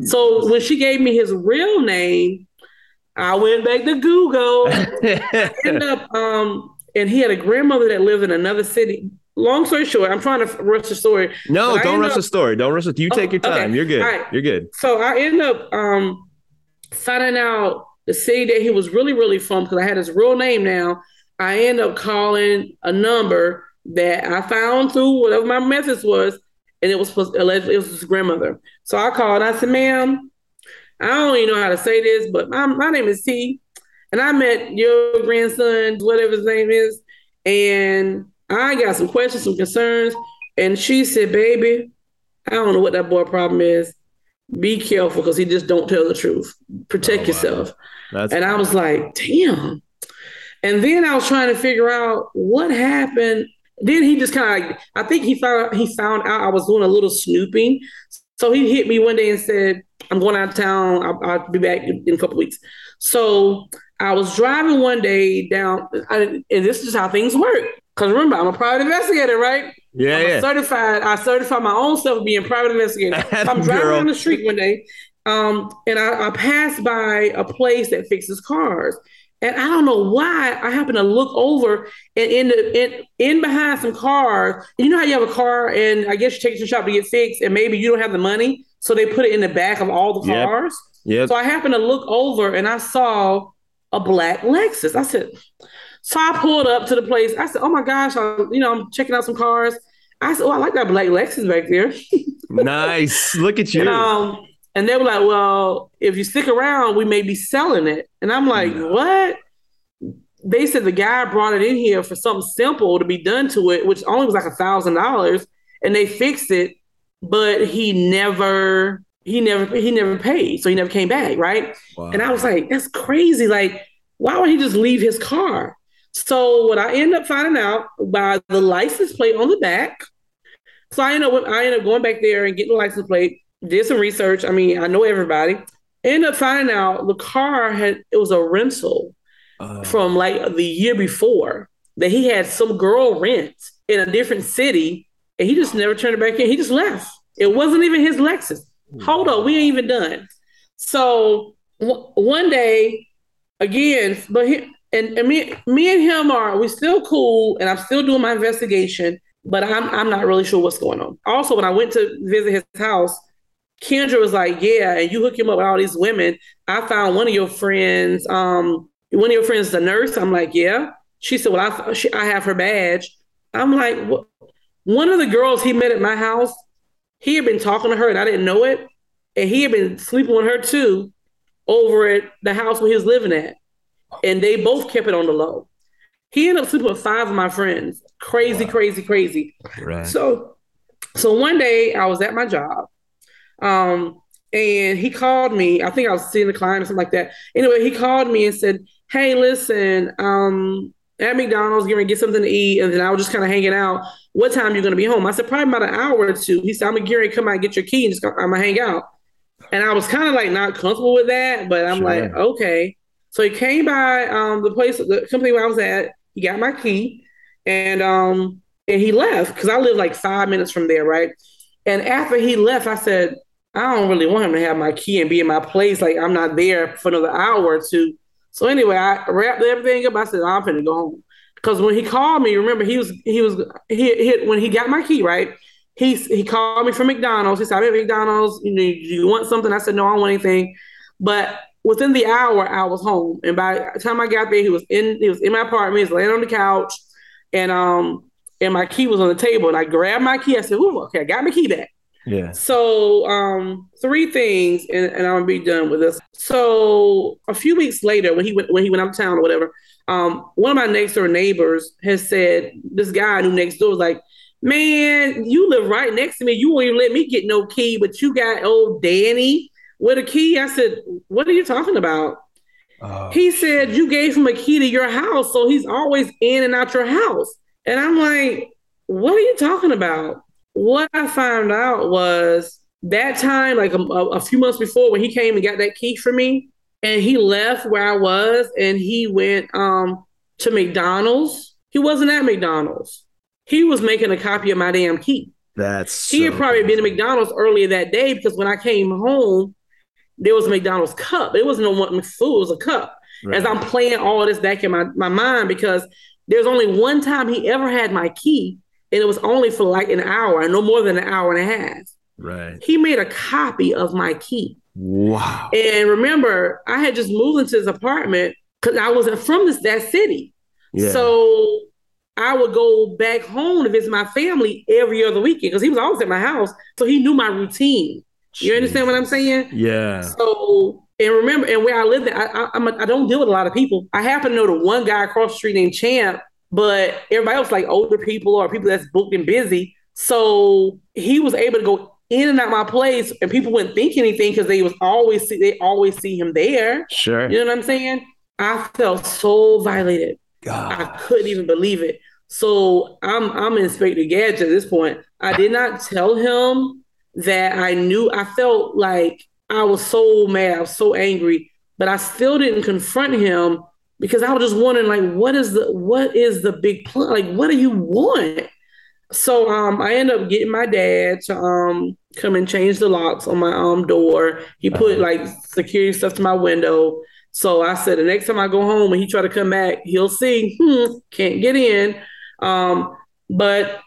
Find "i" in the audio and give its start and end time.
3.16-3.34, 15.02-15.18, 19.78-19.82, 21.38-21.58, 24.24-24.40, 28.96-29.10, 29.42-29.54, 30.98-31.06, 34.20-34.32, 38.48-38.74, 42.48-42.54, 48.44-48.54, 51.04-51.14, 54.94-55.02, 56.40-56.48, 64.00-64.12, 66.08-66.42, 71.02-71.16, 75.98-76.28, 76.28-76.30, 79.56-79.66, 80.62-80.70, 86.10-86.16, 91.34-91.44, 92.68-92.76, 94.94-95.02, 96.20-96.38, 97.36-97.46, 100.20-100.34, 100.52-100.56, 122.22-122.30, 126.78-126.94, 131.02-131.12, 131.46-131.66, 134.44-134.50, 134.82-134.86, 161.64-161.70, 166.68-166.86, 171.88-171.92, 172.12-172.24, 178.16-178.24, 191.94-192.06, 195.82-195.90, 196.08-196.12, 203.00-203.10, 205.26-205.30, 209.84-209.92, 215.62-215.66, 219.68-219.76, 222.86-222.94, 223.74-223.94, 228.96-229.22, 230.16-230.24, 239.74-239.78, 240.06-240.12, 242.68-242.82, 244.20-244.26, 249.76-249.84, 250.58-250.62, 251.20-251.24, 270.58-270.68, 281.12-281.26, 288.12-288.16, 298.68-298.76, 316.86-317.00, 318.96-319.10, 322.36-322.56, 331.98-332.04, 332.28-332.46, 332.46-332.70, 332.98-333.06, 334.12-334.22, 348.58-348.88, 350.92-351.16, 355.40-355.52, 357.78-357.94, 358.32-358.44, 359.70-359.82, 360.78-360.80, 362.08-362.16, 364.42-364.52, 370.00-370.14, 377.82-377.94, 378.58-378.68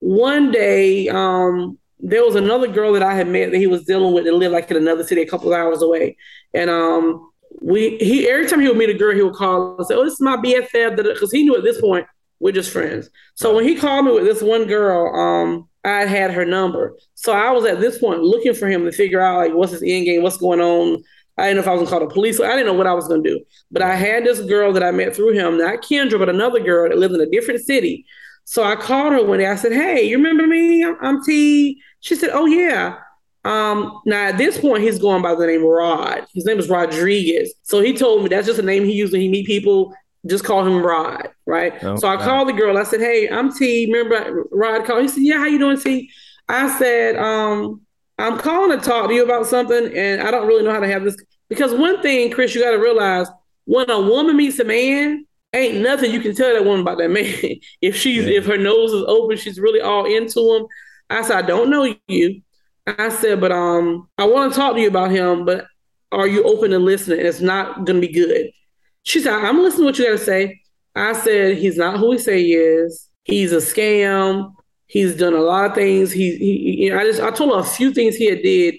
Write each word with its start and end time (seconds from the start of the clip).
one 0.00 0.50
day, 0.50 1.08
um, 1.08 1.78
there 2.06 2.24
was 2.24 2.36
another 2.36 2.68
girl 2.68 2.92
that 2.92 3.02
I 3.02 3.14
had 3.14 3.26
met 3.26 3.50
that 3.50 3.58
he 3.58 3.66
was 3.66 3.84
dealing 3.84 4.14
with 4.14 4.26
that 4.26 4.34
lived 4.34 4.52
like 4.52 4.70
in 4.70 4.76
another 4.76 5.02
city 5.02 5.22
a 5.22 5.26
couple 5.26 5.52
of 5.52 5.58
hours 5.58 5.82
away. 5.82 6.16
And 6.54 6.70
um, 6.70 7.32
we 7.60 7.98
he 7.98 8.28
every 8.28 8.46
time 8.46 8.60
he 8.60 8.68
would 8.68 8.76
meet 8.76 8.90
a 8.90 8.94
girl, 8.94 9.14
he 9.14 9.22
would 9.22 9.34
call 9.34 9.76
and 9.76 9.86
say, 9.86 9.94
Oh, 9.94 10.04
this 10.04 10.14
is 10.14 10.20
my 10.20 10.36
BFF, 10.36 10.96
because 10.96 11.32
he 11.32 11.42
knew 11.42 11.56
at 11.56 11.64
this 11.64 11.80
point 11.80 12.06
we're 12.38 12.52
just 12.52 12.70
friends. 12.70 13.10
So 13.34 13.56
when 13.56 13.64
he 13.64 13.74
called 13.74 14.04
me 14.04 14.12
with 14.12 14.24
this 14.24 14.40
one 14.40 14.66
girl, 14.66 15.14
um, 15.18 15.68
I 15.84 16.04
had 16.04 16.30
her 16.30 16.44
number. 16.44 16.96
So 17.14 17.32
I 17.32 17.50
was 17.50 17.64
at 17.64 17.80
this 17.80 17.98
point 17.98 18.20
looking 18.20 18.54
for 18.54 18.68
him 18.68 18.84
to 18.84 18.92
figure 18.92 19.20
out 19.20 19.38
like 19.38 19.54
what's 19.54 19.72
his 19.72 19.82
end 19.82 20.04
game, 20.04 20.22
what's 20.22 20.36
going 20.36 20.60
on. 20.60 21.02
I 21.38 21.44
didn't 21.44 21.56
know 21.56 21.62
if 21.62 21.68
I 21.68 21.72
was 21.72 21.80
gonna 21.80 21.90
call 21.90 22.08
the 22.08 22.14
police. 22.14 22.40
I 22.40 22.50
didn't 22.52 22.66
know 22.66 22.74
what 22.74 22.86
I 22.86 22.94
was 22.94 23.08
gonna 23.08 23.22
do. 23.22 23.40
But 23.70 23.82
I 23.82 23.94
had 23.94 24.24
this 24.24 24.40
girl 24.40 24.72
that 24.72 24.82
I 24.82 24.90
met 24.90 25.14
through 25.14 25.32
him, 25.32 25.58
not 25.58 25.82
Kendra, 25.82 26.18
but 26.18 26.28
another 26.28 26.60
girl 26.60 26.88
that 26.88 26.98
lived 26.98 27.14
in 27.14 27.20
a 27.20 27.26
different 27.26 27.60
city. 27.60 28.06
So 28.44 28.62
I 28.62 28.76
called 28.76 29.12
her 29.12 29.24
one 29.24 29.38
day. 29.38 29.46
I 29.46 29.56
said, 29.56 29.72
Hey, 29.72 30.04
you 30.04 30.16
remember 30.16 30.46
me? 30.46 30.84
I'm, 30.84 30.96
I'm 31.00 31.24
T. 31.24 31.80
She 32.00 32.14
said, 32.14 32.30
Oh 32.32 32.46
yeah. 32.46 32.98
Um, 33.44 34.00
now 34.06 34.28
at 34.28 34.38
this 34.38 34.58
point, 34.58 34.82
he's 34.82 34.98
going 34.98 35.22
by 35.22 35.34
the 35.34 35.46
name 35.46 35.64
Rod. 35.64 36.26
His 36.34 36.44
name 36.44 36.58
is 36.58 36.68
Rodriguez. 36.68 37.52
So 37.62 37.80
he 37.80 37.92
told 37.92 38.22
me 38.22 38.28
that's 38.28 38.46
just 38.46 38.58
a 38.58 38.62
name 38.62 38.84
he 38.84 38.92
used 38.92 39.12
when 39.12 39.20
he 39.20 39.28
meet 39.28 39.46
people. 39.46 39.94
Just 40.26 40.44
call 40.44 40.66
him 40.66 40.82
Rod, 40.82 41.28
right? 41.44 41.72
Oh, 41.84 41.94
so 41.96 42.08
I 42.08 42.16
wow. 42.16 42.24
called 42.24 42.48
the 42.48 42.52
girl. 42.52 42.76
I 42.76 42.82
said, 42.82 42.98
"Hey, 42.98 43.28
I'm 43.28 43.52
T. 43.52 43.86
Remember 43.86 44.44
Rod 44.50 44.84
called?" 44.84 45.02
He 45.02 45.08
said, 45.08 45.22
"Yeah, 45.22 45.38
how 45.38 45.44
you 45.44 45.60
doing, 45.60 45.78
T?" 45.78 46.10
I 46.48 46.76
said, 46.78 47.16
um, 47.16 47.85
"I'm 48.18 48.38
calling 48.38 48.78
to 48.78 48.84
talk 48.84 49.08
to 49.08 49.14
you 49.14 49.24
about 49.24 49.46
something, 49.46 49.92
and 49.96 50.22
I 50.22 50.30
don't 50.30 50.46
really 50.46 50.64
know 50.64 50.72
how 50.72 50.80
to 50.80 50.88
have 50.88 51.04
this 51.04 51.16
because 51.48 51.72
one 51.74 52.00
thing, 52.02 52.30
Chris, 52.30 52.54
you 52.54 52.62
got 52.62 52.70
to 52.72 52.78
realize 52.78 53.28
when 53.64 53.90
a 53.90 54.00
woman 54.00 54.36
meets 54.36 54.58
a 54.58 54.64
man, 54.64 55.26
ain't 55.52 55.82
nothing 55.82 56.10
you 56.12 56.20
can 56.20 56.34
tell 56.34 56.52
that 56.52 56.64
woman 56.64 56.80
about 56.80 56.98
that 56.98 57.10
man. 57.10 57.24
if 57.80 57.96
she's 57.96 58.26
Yeah. 58.26 58.38
if 58.38 58.46
her 58.46 58.58
nose 58.58 58.92
is 58.92 59.04
open, 59.06 59.36
she's 59.36 59.60
really 59.60 59.80
all 59.80 60.06
into 60.06 60.40
him. 60.56 60.66
I 61.10 61.22
said, 61.22 61.36
I 61.36 61.42
don't 61.42 61.70
know 61.70 61.94
you. 62.08 62.42
I 62.86 63.08
said, 63.08 63.40
but 63.40 63.52
um, 63.52 64.08
I 64.18 64.24
want 64.26 64.52
to 64.52 64.58
talk 64.58 64.74
to 64.74 64.80
you 64.80 64.88
about 64.88 65.10
him, 65.10 65.44
but 65.44 65.66
are 66.12 66.26
you 66.26 66.44
open 66.44 66.70
to 66.70 66.78
listening? 66.78 67.24
It's 67.24 67.40
not 67.40 67.84
gonna 67.84 68.00
be 68.00 68.12
good. 68.12 68.50
She 69.02 69.20
said, 69.20 69.34
I'm 69.34 69.62
listening 69.62 69.82
to 69.82 69.86
what 69.86 69.98
you 69.98 70.04
gotta 70.06 70.18
say. 70.18 70.60
I 70.94 71.12
said, 71.12 71.58
he's 71.58 71.76
not 71.76 71.98
who 71.98 72.12
he 72.12 72.18
say 72.18 72.42
he 72.42 72.54
is. 72.54 73.08
He's 73.24 73.52
a 73.52 73.56
scam. 73.56 74.52
He's 74.86 75.16
done 75.16 75.34
a 75.34 75.40
lot 75.40 75.66
of 75.66 75.74
things. 75.74 76.12
He, 76.12 76.36
he 76.36 76.84
you 76.84 76.90
know, 76.90 76.98
I 76.98 77.04
just 77.04 77.20
I 77.20 77.30
told 77.30 77.52
her 77.52 77.60
a 77.60 77.64
few 77.64 77.92
things 77.92 78.16
he 78.16 78.26
had 78.26 78.42
did, 78.42 78.76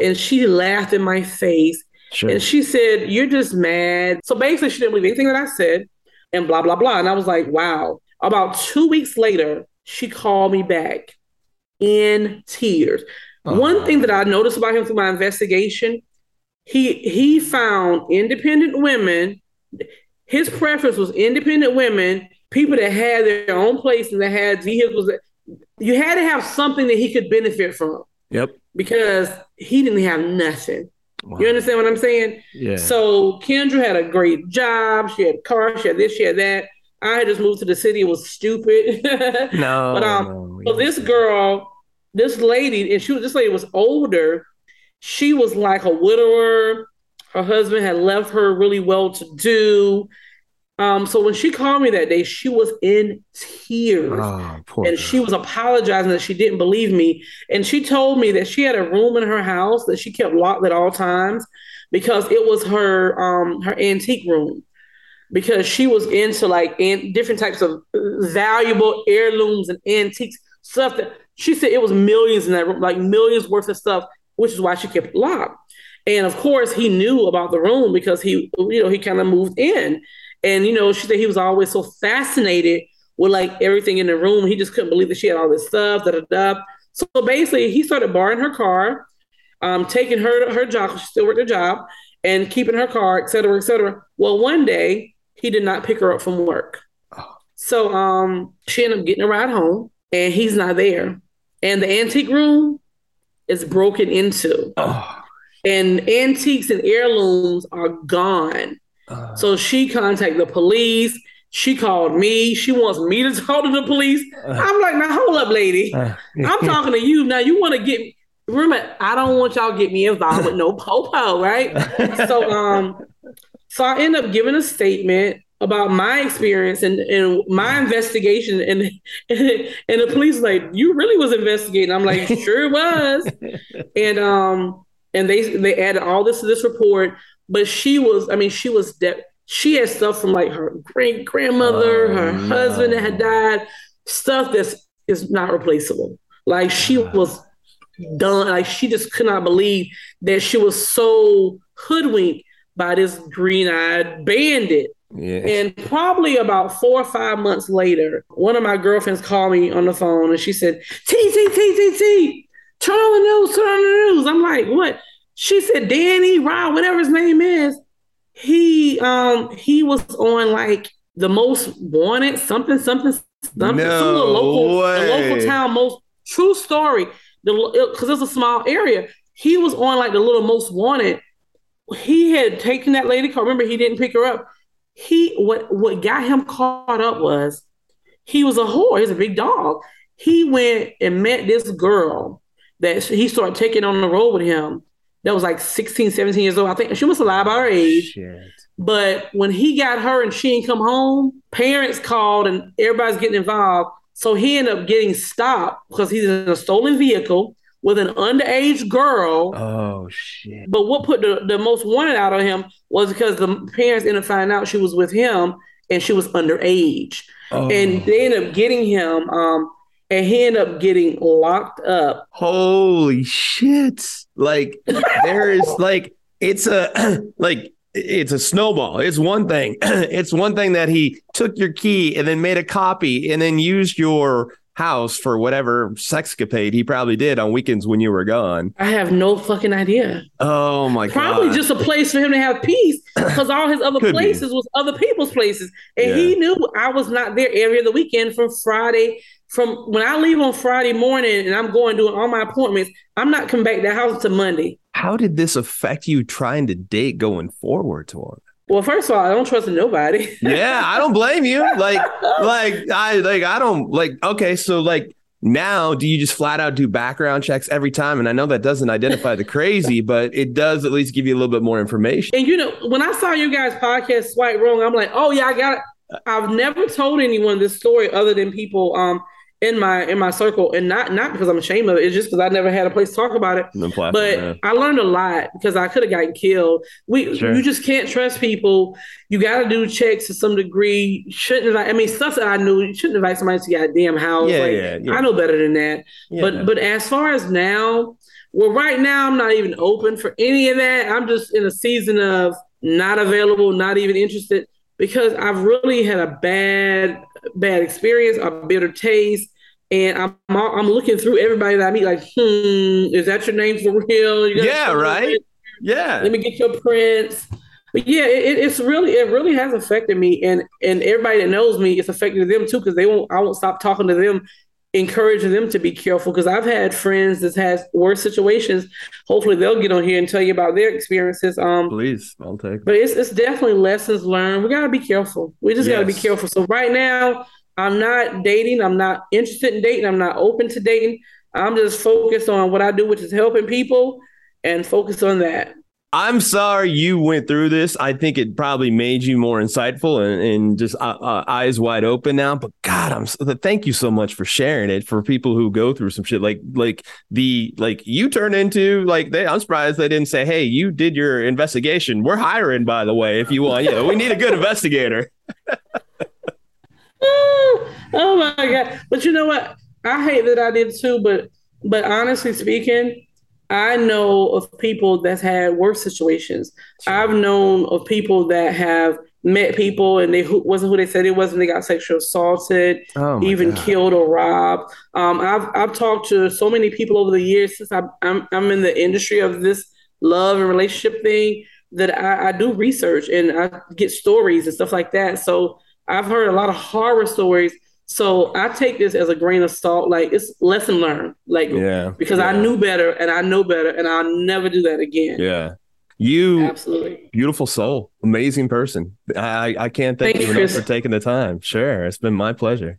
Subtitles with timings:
[0.00, 1.82] and she laughed in my face.
[2.12, 2.30] Sure.
[2.30, 4.20] And she said, You're just mad.
[4.24, 5.88] So basically, she didn't believe anything that I said,
[6.32, 6.98] and blah, blah, blah.
[6.98, 8.00] And I was like, Wow.
[8.22, 11.12] About two weeks later, she called me back
[11.80, 13.02] in tears.
[13.44, 16.02] Oh, One thing that I noticed about him through my investigation,
[16.64, 19.40] he he found independent women.
[20.24, 25.06] His preference was independent women, people that had their own place and that had vehicles.
[25.06, 25.20] That,
[25.78, 28.50] you had to have something that he could benefit from Yep.
[28.74, 30.90] because he didn't have nothing.
[31.22, 31.38] Wow.
[31.40, 32.42] You understand what I'm saying?
[32.54, 32.76] Yeah.
[32.76, 35.10] So Kendra had a great job.
[35.10, 35.76] She had a car.
[35.78, 36.12] She had this.
[36.12, 36.66] She had that.
[37.02, 38.00] I had just moved to the city.
[38.00, 39.02] It was stupid.
[39.52, 39.92] no.
[39.94, 41.70] but um, no, so this girl,
[42.14, 44.46] this lady, and she was this lady was older.
[45.00, 46.88] She was like a widower.
[47.32, 50.08] Her husband had left her really well to do.
[50.78, 55.20] Um, so when she called me that day, she was in tears Oh, and she
[55.20, 57.24] was apologizing that she didn't believe me.
[57.48, 60.34] And she told me that she had a room in her house that she kept
[60.34, 61.46] locked at all times
[61.90, 64.62] because it was her um her antique room.
[65.32, 71.12] Because she was into like an- different types of valuable heirlooms and antiques stuff that
[71.36, 74.04] she said it was millions in that room, like millions worth of stuff,
[74.36, 75.56] which is why she kept it locked.
[76.06, 79.26] And of course, he knew about the room because he, you know, he kind of
[79.26, 80.02] moved in.
[80.46, 82.84] And you know, she said he was always so fascinated
[83.16, 84.46] with like everything in the room.
[84.46, 86.04] He just couldn't believe that she had all this stuff.
[86.04, 86.60] Da da da.
[86.92, 89.06] So basically, he started borrowing her car,
[89.60, 90.98] um, taking her her job.
[90.98, 91.86] She still worked her job,
[92.22, 94.02] and keeping her car, et cetera, et cetera.
[94.16, 96.80] Well, one day he did not pick her up from work.
[97.56, 101.20] So um, she ended up getting a ride home, and he's not there.
[101.62, 102.78] And the antique room
[103.48, 104.72] is broken into,
[105.64, 108.78] and antiques and heirlooms are gone.
[109.36, 111.18] So she contacted the police.
[111.50, 112.54] She called me.
[112.54, 114.22] She wants me to talk to the police.
[114.46, 115.94] I'm like, now hold up, lady.
[115.94, 117.24] I'm talking to you.
[117.24, 118.14] Now you want to get
[118.48, 121.76] remember, I don't want y'all to get me involved with no popo, right?
[122.28, 122.98] so um
[123.68, 128.82] so I end up giving a statement about my experience and, and my investigation and,
[129.30, 133.26] and and the police like you really was investigating i'm like sure was
[133.96, 134.84] and um
[135.14, 137.16] and they they added all this to this report
[137.48, 141.24] but she was i mean she was de- she had stuff from like her great
[141.24, 143.66] grandmother oh, her husband that had died
[144.06, 144.74] stuff that's
[145.06, 147.40] is not replaceable like she was
[148.16, 149.86] done like she just could not believe
[150.22, 152.44] that she was so hoodwinked
[152.76, 155.38] by this green-eyed bandit Yeah.
[155.38, 159.86] and probably about four or five months later, one of my girlfriends called me on
[159.86, 162.48] the phone and she said, T, T, T, T, T,
[162.80, 164.26] turn on the news, turn on the news.
[164.26, 165.00] I'm like, what?
[165.36, 167.78] She said, Danny, Rod, whatever his name is,
[168.32, 174.68] he um he was on like the most wanted, something, something, something, No little local,
[174.68, 175.30] the way.
[175.30, 177.06] local town most true story.
[177.44, 179.08] The because it's a small area.
[179.32, 181.20] He was on like the little most wanted.
[181.94, 183.44] He had taken that lady car.
[183.44, 184.48] Remember, he didn't pick her up
[184.96, 187.62] he what what got him caught up was
[188.24, 188.98] he was a whore.
[188.98, 189.82] He's a big dog.
[190.16, 192.42] He went and met this girl
[192.80, 194.82] that he started taking on the road with him.
[195.26, 196.70] That was like 16, 17 years old.
[196.70, 198.12] I think she lied about her age.
[198.12, 198.48] Shit.
[198.78, 203.34] But when he got her and she didn't come home, parents called and everybody's getting
[203.34, 203.90] involved.
[204.12, 208.88] So he ended up getting stopped because he's in a stolen vehicle with an underage
[208.88, 209.52] girl.
[209.56, 210.70] Oh shit.
[210.70, 214.22] But what put the, the most wanted out of him was because the parents ended
[214.22, 215.56] up finding out she was with him
[215.90, 217.24] and she was underage.
[217.50, 217.68] Oh.
[217.68, 219.72] And they ended up getting him, um,
[220.10, 222.26] and he ended up getting locked up.
[222.30, 224.06] Holy shit.
[224.36, 224.78] Like
[225.24, 229.00] there is like it's a like it's a snowball.
[229.00, 229.76] It's one thing.
[229.82, 233.58] it's one thing that he took your key and then made a copy and then
[233.58, 238.74] used your house for whatever sexcapade he probably did on weekends when you were gone.
[238.78, 240.24] I have no fucking idea.
[240.38, 241.32] Oh my Probably god.
[241.40, 244.12] Probably just a place for him to have peace because all his other Could be.
[244.12, 245.72] places was other people's places.
[245.96, 249.22] And he knew I was not there every other weekend from Friday.
[249.48, 253.30] From when I leave on Friday morning and I'm going doing all my appointments, I'm
[253.30, 254.78] not coming back to the house until Monday.
[254.92, 258.40] How did this affect you trying to date going forward to him?
[258.68, 260.36] Well, first of all, I don't trust nobody.
[260.42, 261.60] yeah, I don't blame you.
[261.60, 262.00] Like,
[262.40, 264.12] like I like I don't like.
[264.24, 268.18] Okay, so like now, do you just flat out do background checks every time?
[268.18, 271.34] And I know that doesn't identify the crazy, but it does at least give you
[271.34, 272.36] a little bit more information.
[272.36, 275.46] And you know, when I saw you guys podcast Swipe Wrong, I'm like, oh yeah,
[275.46, 276.20] I got it.
[276.26, 279.22] I've never told anyone this story other than people um
[279.62, 282.04] in my in my circle, and not not because I'm ashamed of it.
[282.04, 283.66] It's just because I never had a place to talk about it.
[283.72, 284.54] Platform, But yeah.
[284.62, 286.84] I learned a lot because I could have gotten killed.
[287.06, 287.54] We Sure.
[287.54, 288.98] you just can't trust people.
[289.30, 291.24] You got to do checks to some degree.
[291.30, 291.88] Shouldn't invite.
[291.88, 292.82] I mean, stuff that I knew.
[292.82, 294.50] You shouldn't invite somebody to your damn house.
[294.50, 295.12] Yeah, Like, yeah, yeah.
[295.12, 296.04] I know better than that.
[296.30, 296.42] Yeah.
[296.42, 298.16] But but as far as now,
[298.52, 301.10] well, right now I'm not even open for any of that.
[301.10, 304.66] I'm just in a season of not available, not even interested
[304.98, 307.22] because I've really had a bad
[307.54, 309.50] bad experience, a bitter taste.
[309.90, 313.78] And I'm I'm looking through everybody that I meet, like, hmm, is that your name
[313.78, 314.48] for real?
[314.48, 315.38] You Yeah, right?
[315.80, 316.20] Yeah.
[316.22, 317.46] Let me get your prints.
[317.92, 321.78] But yeah, it, it's really it really has affected me, and and everybody that knows
[321.78, 323.30] me, it's affected them too because they won't.
[323.30, 324.44] I won't stop talking to them,
[324.96, 328.86] encouraging them to be careful because I've had friends that has worse situations.
[329.28, 331.58] Hopefully, they'll get on here and tell you about their experiences.
[331.58, 332.84] Um, Please, I'll take.
[332.84, 334.64] but it's it's definitely lessons learned.
[334.64, 335.54] We gotta be careful.
[335.60, 336.48] We just gotta be careful.
[336.48, 338.80] So right now, I'm not dating.
[338.80, 340.06] I'm not interested in dating.
[340.06, 341.20] I'm not open to dating.
[341.54, 344.20] I'm just focused on what I do, which is helping people,
[344.64, 345.74] and focus on that.
[346.12, 347.96] I'm sorry you went through this.
[347.96, 352.04] I think it probably made you more insightful and, and just uh, uh, eyes wide
[352.04, 352.54] open now.
[352.54, 355.92] But God, I'm so, thank you so much for sharing it for people who go
[355.92, 359.46] through some shit like like the like you turn into like they.
[359.46, 362.22] I'm surprised they didn't say, "Hey, you did your investigation.
[362.22, 363.84] We're hiring, by the way, if you want.
[363.84, 365.30] Yeah, we need a good investigator."
[367.22, 369.00] oh my god!
[369.10, 369.76] But you know what?
[370.04, 371.20] I hate that I did too.
[371.20, 371.50] But
[371.82, 373.25] but honestly speaking,
[373.70, 376.72] I know of people that's had worse situations.
[377.06, 381.26] I've known of people that have met people and they who, wasn't who they said
[381.26, 383.78] it was, and they got sexually assaulted, Oh, even God.
[383.84, 384.92] killed or robbed.
[385.14, 388.70] Um, I've I've talked to so many people over the years since I, I'm I'm
[388.70, 389.84] in the industry of this
[390.20, 394.92] love and relationship thing that I, I do research and I get stories and stuff
[394.92, 395.38] like that.
[395.38, 397.72] So I've heard a lot of horror stories.
[398.08, 402.12] So I take this as a grain of salt, like it's lesson learned, like Yeah.
[402.16, 405.38] because I knew better and I know better and I'll never do that again.
[405.40, 405.72] Yeah.
[406.18, 407.28] You Absolutely.
[407.32, 409.16] beautiful soul, amazing person.
[409.36, 411.60] I I can't thank, Thank you you, enough for taking the time.
[411.60, 412.98] Sure, it's been my pleasure.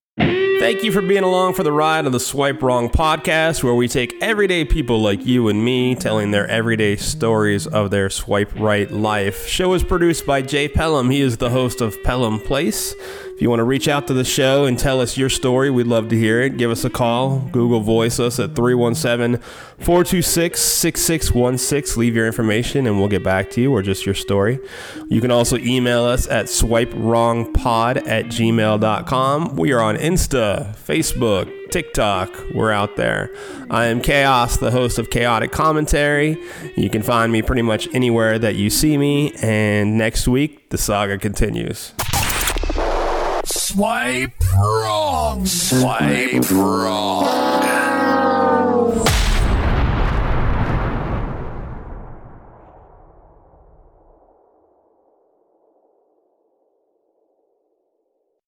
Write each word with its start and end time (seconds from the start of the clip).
Thank 0.60 0.84
you 0.84 0.92
for 0.92 1.02
being 1.04 1.24
along 1.24 1.54
for 1.54 1.62
the 1.64 1.72
ride 1.72 2.06
of 2.08 2.12
the 2.12 2.20
Swipe 2.20 2.62
Wrong 2.64 2.90
podcast, 2.90 3.64
where 3.64 3.76
we 3.76 3.88
take 3.88 4.14
everyday 4.22 4.66
people 4.66 5.00
like 5.02 5.24
you 5.26 5.48
and 5.50 5.64
me 5.64 5.94
telling 5.96 6.32
their 6.32 6.48
everyday 6.48 6.96
stories 6.96 7.66
of 7.68 7.92
their 7.92 8.10
swipe 8.10 8.52
right 8.60 8.90
life. 8.92 9.48
Show 9.48 9.74
is 9.74 9.84
produced 9.84 10.26
by 10.26 10.42
Jay 10.42 10.68
Pelham. 10.68 11.10
He 11.12 11.22
is 11.22 11.38
the 11.38 11.52
host 11.52 11.80
of 11.80 11.96
Pelham 12.04 12.40
Place. 12.40 12.96
If 13.38 13.44
you 13.44 13.52
want 13.52 13.60
to 13.60 13.66
reach 13.66 13.88
out 13.88 14.08
to 14.08 14.16
the 14.16 14.24
show 14.24 14.66
and 14.66 14.80
tell 14.80 15.00
us 15.00 15.16
your 15.16 15.30
story, 15.30 15.70
we'd 15.70 15.86
love 15.86 16.10
to 16.10 16.18
hear 16.18 16.42
it. 16.42 16.58
Give 16.58 16.72
us 16.72 16.84
a 16.84 16.90
call. 16.90 17.38
Google 17.52 17.82
Voice 17.82 18.20
us 18.20 18.40
at 18.40 18.56
317 18.56 19.40
426 19.78 20.60
6616. 20.60 22.02
Leave 22.02 22.16
your 22.16 22.26
information 22.26 22.88
and 22.88 22.98
we'll 22.98 23.08
get 23.08 23.24
back 23.24 23.52
to 23.52 23.62
you 23.62 23.72
or 23.72 23.84
just 23.84 24.08
your 24.08 24.16
story. 24.16 24.58
You 25.10 25.22
can 25.22 25.30
also 25.30 25.56
email 25.60 26.04
us 26.04 26.28
at 26.28 26.48
swipewrongpod 26.48 28.08
at 28.08 28.26
gmail.com. 28.26 29.56
We 29.56 29.72
are 29.72 29.82
on 29.82 29.98
Insta, 29.98 30.76
Facebook, 30.76 31.70
TikTok. 31.70 32.36
We're 32.56 32.72
out 32.72 32.96
there. 32.96 33.32
I 33.70 33.86
am 33.86 34.02
Chaos, 34.02 34.58
the 34.58 34.72
host 34.72 34.98
of 34.98 35.12
Chaotic 35.12 35.52
Commentary. 35.52 36.44
You 36.76 36.90
can 36.90 37.04
find 37.04 37.32
me 37.32 37.44
pretty 37.44 37.62
much 37.62 37.88
anywhere 37.94 38.40
that 38.40 38.56
you 38.56 38.72
see 38.72 38.98
me. 38.98 39.34
And 39.44 39.96
next 39.96 40.28
week, 40.28 40.72
the 40.72 40.80
saga 40.80 41.20
continues. 41.20 41.94
Swipe 43.70 44.32
wrong. 44.56 45.46
Swipe 45.46 46.50
wrong. 46.52 47.57